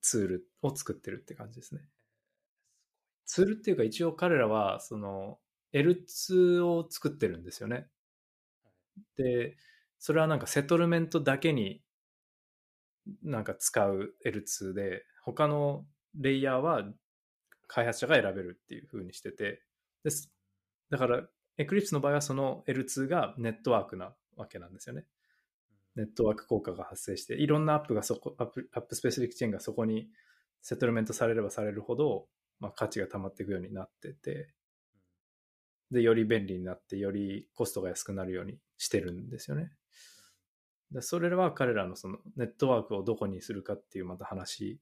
[0.02, 1.82] ツールを作ってるって感じですね。
[3.26, 5.38] ツールっていうか一応彼らは、その、
[5.74, 7.90] L2 を作ってるんですよね。
[9.18, 9.58] で、
[10.00, 11.84] それはなんかセトルメントだけに
[13.24, 15.86] なんか使う L2 で、他の
[16.18, 16.86] レイヤーは
[17.68, 19.62] 開発者が選べるっていう風にしてて、
[20.04, 20.12] で。
[20.90, 25.06] だから、Eclipse の場合はその L2 がネットワークなわけなんですよね。
[25.96, 30.10] ネットワーク効果が発生して、いろんなアップがそこ、アップアップスペシフィックチェーンがそこに
[30.62, 32.28] セトルメントされればされるほど、
[32.60, 34.50] まあ、価値が溜まっていくようになってて、
[35.92, 39.72] で、より便利になって、よりコストが安くなるようにしてるんですよね。
[40.92, 44.80] でそれは彼らのそのネットワークをどこにするかっていうまた話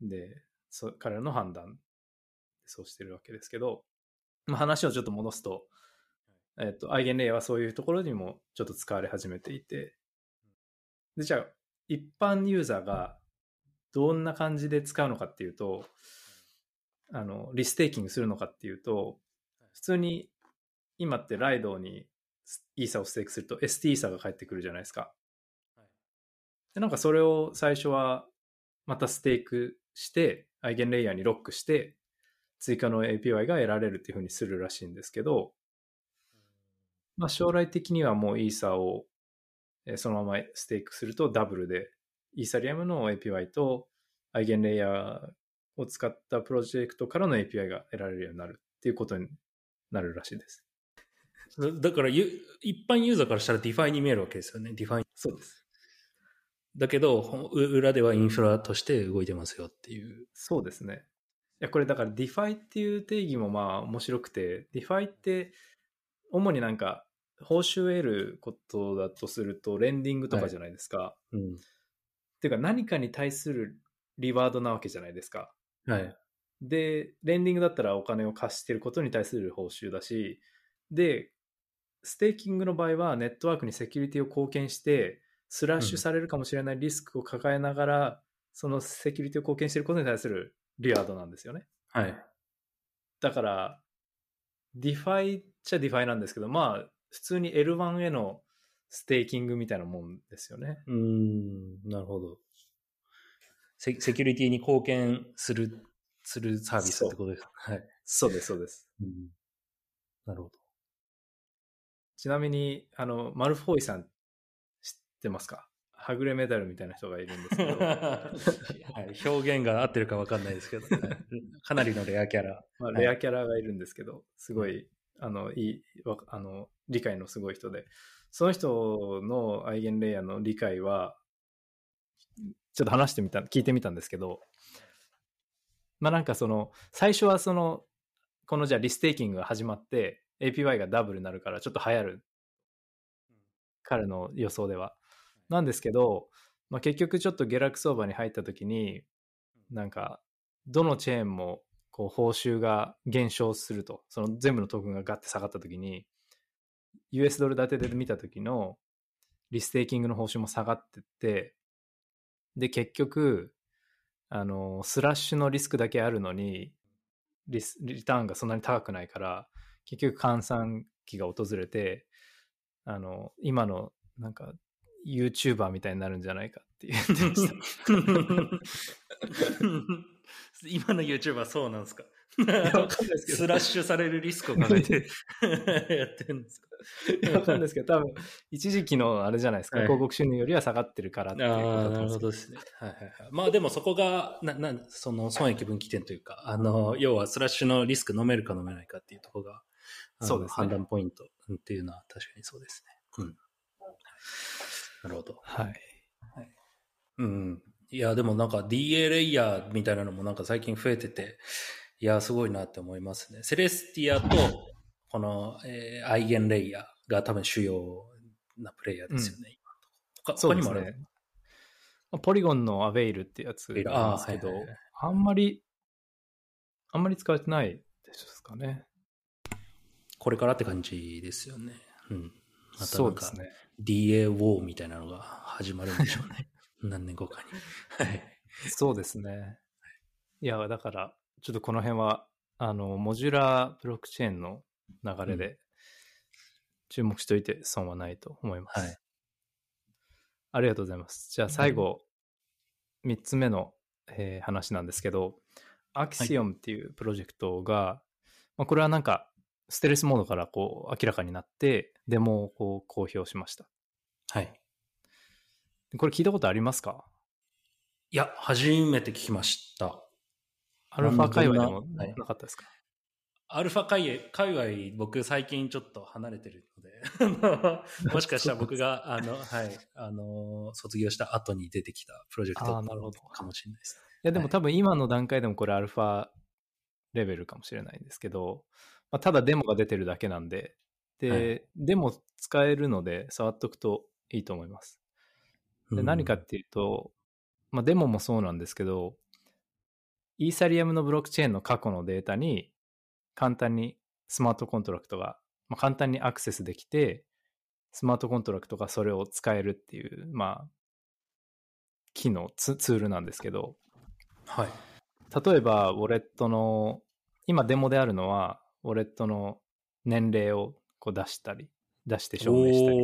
[0.00, 1.80] で、そ彼らの判断で
[2.66, 3.84] そうしてるわけですけど、
[4.46, 5.66] まあ、話をちょっと戻すと、
[6.58, 9.94] えっと、アイゲンレイヤーはそういうところにもちょっと使われ始めていて、
[11.16, 11.46] で、じゃあ、
[11.88, 13.18] 一般ユーザーが
[13.92, 15.86] どんな感じで使うのかっていうと、
[17.12, 19.18] あの、リステーキングするのかっていうと、
[19.72, 20.30] 普通に
[20.98, 22.06] 今ってライドに
[22.76, 25.12] イーサをステークすると ST イーサが返ってくるじゃないですか。
[26.74, 28.26] でなんかそれを最初は
[28.86, 31.95] またステークして、アイゲンレイヤーにロックして、
[32.58, 35.52] 追加の APY が得られるっていうふうにするらしいんですけど、
[37.16, 39.04] まあ将来的にはもうイーサを
[39.96, 41.90] そのままステークするとダブルで、
[42.34, 43.88] イーサリアムの APY と
[44.32, 45.20] アイゲンレイヤー
[45.76, 49.28] を使ったプロジェクトからの API が得られるようになるっていうことに
[49.90, 50.64] なるらしいです。
[51.80, 52.26] だから、一
[52.88, 54.72] 般ユーザーからしたら DeFi に見えるわけですよね。
[54.74, 55.64] DeFi そうです。
[56.76, 60.26] だけど、裏ではインフラとして動いてますよっていう。
[60.34, 61.06] そうですね。
[61.60, 65.52] いや、これだから DeFi っていう定義もまあ面白くて、 DeFi って
[66.30, 67.06] 主になんか
[67.42, 70.98] 報酬を得ることだとするとレンディングとかじゃないですか。
[70.98, 71.54] はい、うん。
[71.54, 71.58] っ
[72.40, 73.78] ていうか何かに対する
[74.18, 75.50] リワードなわけじゃないですか。
[75.86, 76.16] はい。
[76.62, 80.40] で、レンディングだったらお金を貸してることに対する報酬だし、
[80.90, 81.30] で、
[82.02, 88.16] ステーキングの場合はネットワークにセキュリティを貢献して、スラッシュされるかもしれないリスクを抱えながら、うん、
[88.52, 91.66] そのセキュリティを貢献していることに対するリワードなんですよね。
[91.92, 92.14] はい。
[93.20, 93.82] だから、
[94.74, 98.42] ディファイっちゃディファイなんですけど、まあ、普通に L1 への
[98.90, 100.82] ステーキングみたいなもんですよね。
[100.86, 102.38] うん、なるほど
[103.78, 104.00] セ。
[104.00, 105.82] セキュリティに貢献する、
[106.22, 107.50] するサービスってことですか？
[107.54, 107.88] はい。
[108.04, 108.88] そうです、そうです。
[109.00, 109.28] うん、
[110.26, 110.58] なるほど。
[112.16, 114.04] ちなみに、あの、マルフォイさん
[114.82, 115.68] 知ってますか？
[116.06, 117.78] はぐれメダルみたいな人がいるんですけど。
[117.82, 118.30] は
[119.00, 120.86] い、表現が合ってるか分かんないですけど、
[121.64, 122.64] かなりのレアキャラ。
[122.78, 124.88] まあ、レアキャラがいるんですけど、すごい、
[125.18, 125.84] あの、いい、
[126.28, 127.86] あの、理解のすごい人で、
[128.30, 131.18] その人のアイゲンレイヤーの理解は、
[132.72, 134.42] ちょっと話してみた、聞いてみたんですけど、
[135.98, 137.84] まあなんかその、最初はその、
[138.46, 142.24] このじゃあリステーキングが始まって、APY がダブルになるからちょっと流行る。
[143.82, 144.94] 彼の予想では。
[145.48, 146.28] なんですけど、
[146.70, 149.04] まあ、結局ちょっと下落相場に入った時に、
[149.70, 150.20] なんか、
[150.66, 156.06] どのチェーンもこう報酬が減少すると、その全部のトークンがガッて下がった時に、
[157.12, 158.76] US ドル建てで見た時の
[159.50, 161.54] リステーキングの報酬も下がってって、
[162.56, 163.52] で、結局、
[164.28, 166.72] あの、スラッシュのリスクだけあるのに、
[167.48, 169.48] リスリターンがそんなに高くないから、
[169.84, 172.06] 結局換算期が訪れて、
[172.84, 174.52] あの、今のなんか
[175.06, 177.54] YouTuber みたいになるんじゃないかって言ってました。
[180.68, 182.04] 今の YouTuber そうなんですか
[182.36, 185.06] スラッシュされるリスクを考えて
[185.96, 186.68] やってるんですか？
[187.32, 188.12] わかんないですけど、多分、
[188.50, 192.58] 一時期のあれじゃないですか、はい、広告収入よりは下がってるからっていうことだなるほどですね。
[192.78, 193.12] はいはいはい。
[193.30, 199.62] まあでもそこが、な、な、その損益分岐点というか、あの、要はスラッシュのリスク飲めるか飲めないかっていうところが、
[200.20, 200.54] そうですね。
[200.54, 203.24] 判断ポイントっていうのは確かにそうですね。
[203.24, 203.36] うん。
[205.06, 205.40] なるほど。
[205.42, 205.66] はい。
[205.66, 205.72] は
[206.42, 206.48] い、
[207.18, 207.62] うん。
[207.90, 211.38] いや、でもなんか DA レイヤーみたいなのもなんか最近増えてて、
[212.00, 213.42] いや、すごいなって思いますね。
[213.42, 214.36] セレスティアと、
[215.10, 218.04] この、えー、アイゲンレイヤーが多分主要
[218.58, 219.58] なプレイヤーですよね。
[220.28, 220.94] うん、他にもある、ね、
[222.22, 225.62] ポリゴンのアベイルってやつがあるんですけど、あはいはいはい、あんまり、
[226.92, 227.82] あんまり使われてないで
[228.14, 228.84] すかね。
[230.18, 231.74] これからって感じですよね。
[232.10, 232.32] うん。
[232.72, 233.50] またそうですね。
[233.80, 236.48] DA ウォーみたいなのが始まるんでしょうね。
[236.82, 237.48] 何年後かに。
[238.06, 238.22] はい。
[238.68, 239.58] そうですね。
[240.40, 242.26] いや、だから、ちょっとこの辺は、
[242.58, 244.62] あの、モジュラーブロックチェーンの
[245.04, 245.58] 流れで、
[246.88, 248.80] 注目しておいて損はないと思います。
[248.80, 248.98] はい。
[250.52, 251.30] ありがとうございます。
[251.32, 252.02] じゃあ最後、
[253.04, 253.74] 3つ目の、
[254.08, 255.38] えー、話なんですけど、
[255.92, 257.96] アキシオムっていうプロジェクトが、はい、
[258.58, 259.30] まあ、これはなんか
[259.68, 263.66] ステルスモードからこう明らかになって、デモをこう公表しました。
[264.30, 264.60] はい。
[265.96, 267.04] これ聞いたことありますか？
[268.10, 270.02] いや、初めて聞きました。
[270.90, 271.82] アルファ界隈でも
[272.16, 272.64] なかったですか、
[273.48, 277.82] アルファ界隈、界隈僕最近ちょっと離れてるので、
[278.14, 284.00] もしかしたら僕が、あの、はい、あの、卒業した後に出てきたプロジェクトなるほどかもしれないです。
[284.24, 286.28] いやでもはい多分今の段階でもこれアルファ
[287.12, 288.64] レベルかもしれないんですけど、
[289.10, 290.74] まあ、ただデモが出てるだけなんで、
[291.20, 295.00] で、はいデモ使えるので触っとくといいと思います。
[295.90, 297.12] で何かっていうと、
[297.70, 299.14] まあ、デモもそうなんですけど、
[300.38, 302.70] イーサリアムのブロックチェーンの過去のデータに
[303.34, 303.96] 簡単に
[304.28, 305.38] スマートコントラクトが、
[305.68, 307.24] まあ、簡単にアクセスできて、
[307.92, 310.68] スマートコントラクトがそれを使えるっていう、まあ、
[312.12, 313.76] 機能ツ、ツールなんですけど、
[314.46, 314.68] はい。
[315.44, 317.00] 例えば、ウォレットの、
[317.46, 319.58] 今デモであるのは、ウォレットの
[320.04, 321.68] 年齢をこう出したり、
[322.06, 322.98] 出して証明したり。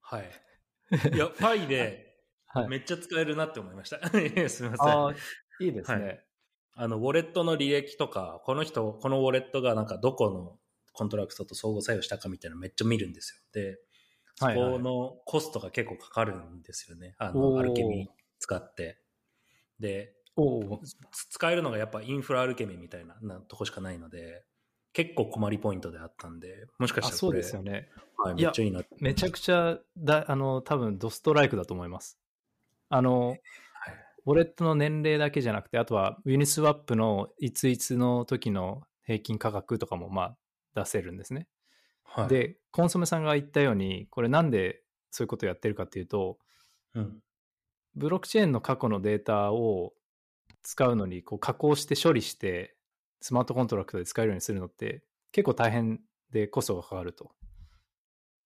[0.00, 1.14] はい。
[1.14, 2.06] いや、 ファイで
[2.46, 4.00] はい、めっちゃ使えるなって思いました。
[4.48, 4.88] すみません。
[4.88, 5.14] ああ、
[5.60, 6.04] いいですね。
[6.04, 6.26] はい
[6.78, 10.58] あの、ウォレットの履歴とか、この人、このウォレットがなんかどこの
[10.92, 13.42] コントラクトと相互作用したかみたいなのめっちゃ見るんですよ。
[13.52, 13.78] で、
[14.34, 17.14] そはいはいこのコストが結構かかるんですよね。
[17.16, 19.00] あの、おーアルケミ使って。
[19.80, 20.14] で、
[21.30, 24.44] 使えるのがやっぱインフラアルケミみたいななとこしかないので、
[24.92, 27.88] 結構困りポイントであったんで、もしかしたらこれ、ですよね。
[28.16, 32.18] はい、めっちゃいいなめちゃくちゃだ、あの、多分ドストライクだと思います。
[32.88, 33.40] あの、はい
[34.26, 40.36] ウォレットの年齢だけじゃなくて、あとはユニスワップのいついつの時の平均価格とかもまあ
[40.74, 41.46] 出せるんですね。
[42.02, 44.82] はい、で、コンソメさんが言ったように、これなんで
[45.12, 46.38] そういうことをやってるかっていうと、
[46.94, 47.22] うん、
[47.94, 49.92] ブロックチェーンの過去のデータを
[50.66, 52.74] 使うのにこう加工して処理して
[53.20, 56.00] スマートコントラクトで使えるようにするのって結構大変
[56.32, 57.30] でコストがかかると。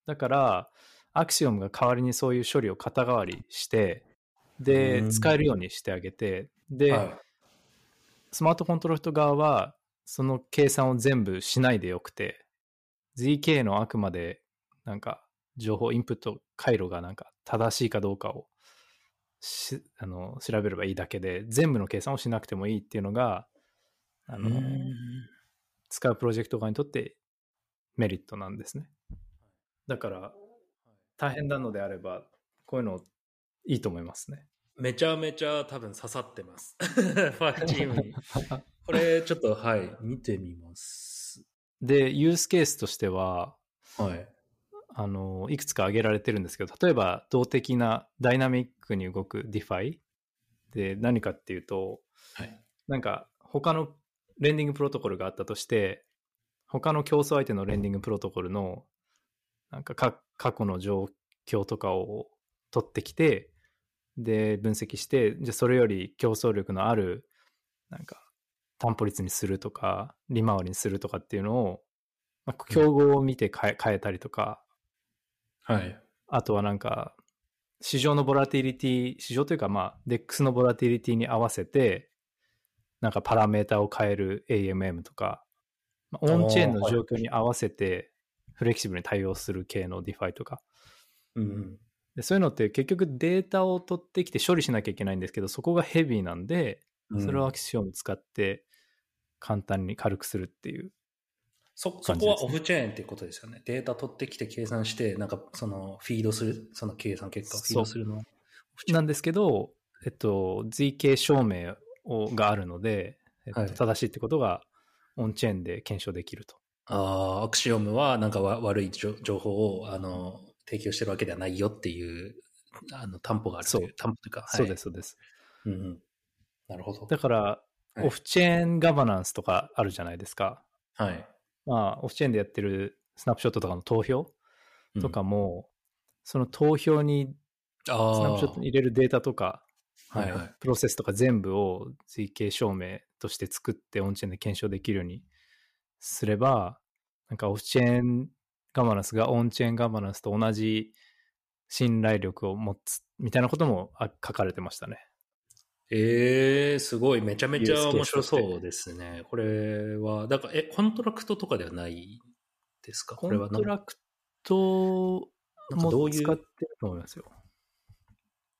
[0.06, 0.70] だから
[1.14, 4.04] アクシオムが代わりにそういう処理を肩代わりして
[4.60, 7.14] でうん使えるようにしてあげてで、はい
[8.32, 12.46] スマートコントラクト側はその計算を全部しないでよくて
[13.18, 14.40] ZK のあくまで
[14.84, 15.24] なんか
[15.56, 18.46] 情報インプット回路がなんか正しいかどうかを
[19.40, 23.46] しあの調べればいいだけで全部の計算をしなくてもいいっていうのが
[24.26, 24.94] あのうん
[25.88, 27.16] 使うプロジェクト側にとって
[27.96, 28.88] メリットなんですね
[29.88, 30.32] だから
[31.16, 32.22] 大変なのであれば
[32.64, 33.00] こういうの
[33.66, 34.46] いいと思いますね
[34.80, 36.74] めちゃめちゃ多分刺さってます。
[36.80, 38.14] ファイチームに。
[38.86, 41.44] これちょっとはい、見てみます。
[41.82, 43.56] でユースケースとしては
[43.98, 44.29] はい。
[44.94, 49.98] あの、いくつか挙げられてるんですけど、例えば動的なダイナミックに動く DeFi
[50.72, 52.00] で何かっていうと、
[52.34, 52.64] はい。
[52.88, 53.88] なんか他の
[54.38, 56.04] レンディングプロトコルがあったとして、
[56.66, 58.84] 他の競争相手のレンディングプロトコルの
[59.70, 61.06] なんかか過去の状
[61.46, 62.28] 況とかを
[62.70, 63.50] 取ってきて、
[64.16, 67.28] で、分析して、じゃあそれより競争力のある、
[67.90, 68.22] なんか
[68.78, 71.82] 担保率にするとか、利回りにするとかっていうのを、
[72.46, 74.62] まあ、競合を見て変え変えたりとか、
[75.62, 76.00] はい。
[76.28, 77.14] あとはなんか、
[77.80, 82.10] 市場のボラティリティ、市場というかまあ、DEX のボラティリティに合わせて、
[83.00, 85.42] なんかパラメータを変える AMM とか、
[86.10, 88.12] まあ、オンチェーンの状況に合わせて、
[88.52, 90.60] フレキシブルに対応する系の DeFi とか。
[91.34, 91.78] うん。
[92.16, 96.82] でそういうのって結局データを取ってきて処理しなきゃいけないんですけど、そこがヘビーなんで、
[97.18, 98.64] それをアクションを使って
[99.38, 100.92] 簡単に軽くするっていう。
[101.82, 103.62] そ、そこはオフチェーンっていうことですよね。
[103.64, 108.22] データ取ってきて計算して、なんかそのフィードする、その計算結果をフィードするのは。
[108.88, 109.70] なんですけど、
[110.04, 111.74] えっと、ZK 証明
[112.04, 113.16] をがあるので、
[113.46, 114.60] えっとはい正しいってことが
[115.16, 116.56] オンチェーンで検証できると。
[116.84, 122.34] ああ、アクシオムはなんかわ悪い情情報を、あの、提供してるわけではないよっていう、
[122.92, 123.66] あの、担保がある。
[123.66, 124.82] そう担保というか、はいそうです、。
[124.82, 125.16] そうです。
[125.64, 126.02] うんうん。
[126.68, 127.06] なるほど。
[127.06, 127.54] だから、は
[128.02, 130.62] いオフチェーンガバナンスとかあるじゃないですか。
[130.94, 131.28] はい。
[131.66, 134.32] まあ、オフチェーンでやってるスナップショットとかの投票
[134.94, 135.02] うん。
[135.02, 135.68] とかも、
[136.24, 137.34] その投票に
[137.86, 139.62] スナップショットに入れるデータとか、
[140.08, 140.54] はいはい。
[140.60, 145.22] プロセスとか全部を ZK 証明として作ってオンチェーンで検証できるように
[146.00, 146.80] すれば、
[147.28, 148.28] なんかオフチェーン
[148.72, 150.92] ガバナンスがオンチェーンガバナンスと同じ
[151.68, 155.06] 信頼力を持つみたいなこともあ書かれてましたね。
[155.92, 157.20] ええすごい。
[157.20, 159.22] めちゃめちゃ面白そうですね。
[159.28, 162.20] これは、だから、え、コントラクトとかではない
[162.82, 163.16] ですか？
[163.16, 163.94] これはコントラク
[164.44, 165.28] ト
[165.72, 167.24] も使ってると思いますよ。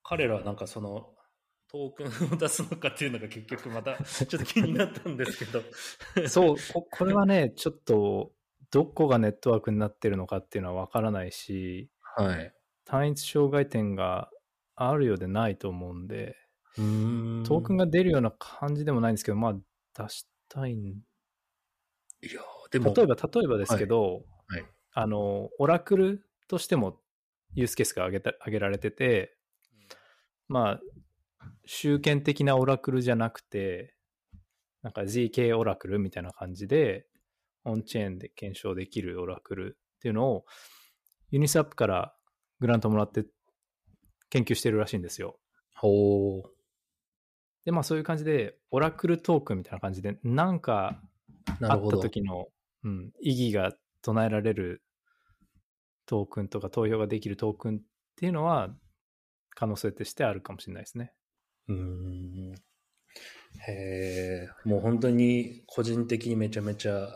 [0.03, 1.14] 彼らはなんかその、
[1.68, 5.62] トークンを出すのかっていうのが結局またちょっと気になったんですけど。
[6.26, 8.33] そうこ、これはね、ちょっと、
[8.72, 12.53] どこがネットワークになってるのかっていうのはわからないし、はい。
[12.85, 14.31] 単一障害点が
[14.74, 16.37] あるようでないと思うんで、
[16.77, 19.55] トークンが出るような感じでもないんですけど、まあ、
[20.03, 20.87] 出したいん。
[20.87, 20.93] い
[22.23, 24.64] やーでも、例えば、例えばですけど、はい。
[24.93, 27.01] あの、オラクルとしても
[27.55, 29.37] ユースケースが挙げた挙げられてて、
[30.49, 30.81] まあ、
[31.64, 33.95] 集権的なオラクルじゃなくて、
[34.83, 37.07] なんか GK オラクルみたいな感じで、
[37.64, 40.45] オンチェーンで検証できるオラクルっていうのを、
[41.31, 42.14] ユニスアップから
[42.61, 43.27] グラントもらって
[44.31, 45.39] 研究してるらしいんですよ。
[45.75, 46.60] ほう。
[47.65, 51.03] で、まあそういう感じで、オラクルトークンみたいな感じで、なんか
[51.63, 51.99] あった。
[51.99, 52.49] 時の、
[52.85, 54.83] うん、意義が唱えられる
[56.07, 57.81] トークンとか投票ができるトークンっ
[58.17, 58.71] ていうのは
[59.55, 61.13] 可能性としてあるかもしれないですね。
[61.69, 62.55] うーん。
[63.67, 67.09] へえ、もう本当に個人的にめちゃめちゃ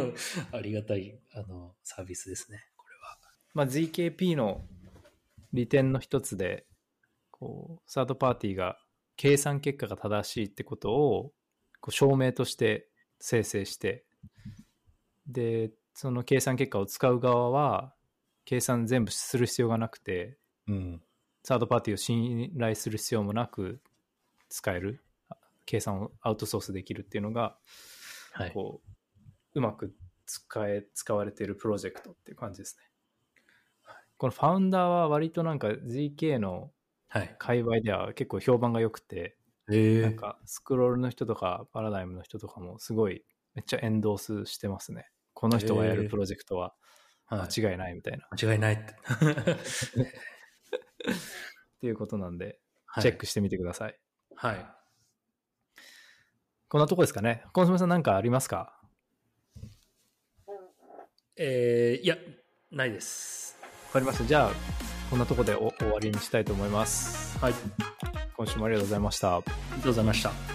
[0.52, 3.18] ありがたいあのサービスですね、これは。
[3.54, 4.66] まあ、ZKP の
[5.52, 6.66] 利点の一つで、
[7.30, 8.78] こう、サードパーティーが
[9.16, 11.32] 計算結果が正しいってことを
[11.80, 12.88] こう証明として
[13.18, 14.04] 生成して、
[15.26, 17.94] で、その計算結果を使う側は、
[18.44, 20.38] 計算全部する必要がなくて、
[20.68, 21.02] うん。
[21.44, 23.80] サードパーティーを信頼する必要もなく
[24.48, 25.36] 使える、あ
[25.66, 27.56] 計算をアウトソースできるっていうのが、
[28.32, 28.52] はい。
[28.52, 28.80] こ
[29.54, 29.92] う、うまく
[30.26, 32.84] 使え、使われているプロジェクトっていう感じですね。
[34.18, 36.70] このファウンダーは割となんか ZK の
[37.12, 37.36] はい。
[37.38, 39.36] 界隈では結構評判が良くて、
[39.70, 43.22] えなんかスクロールの人とかパラダイムの人とかもすごい
[43.54, 45.10] めっちゃエンドースしてますね。
[45.34, 46.72] この人がやるプロジェクトは
[47.26, 48.26] は間違いないみたいな。
[48.30, 48.84] 間違いないって。
[48.84, 48.86] っ
[51.82, 53.98] ていうことなんで、はいチェックしてみてください。
[54.34, 54.66] はい。
[56.68, 57.44] こんなとこですかね。
[57.52, 58.80] コンソメさんなんかありますか？
[61.36, 62.16] えー、いや、
[62.70, 63.58] ないです。
[63.88, 64.24] わかりました。
[64.24, 64.52] じゃあ、
[65.12, 67.38] こんなとこでお終わりにしたいと思います。
[67.38, 67.54] はい。
[68.34, 69.36] 今週もありがとうございました。
[69.36, 70.51] ありがとうございました。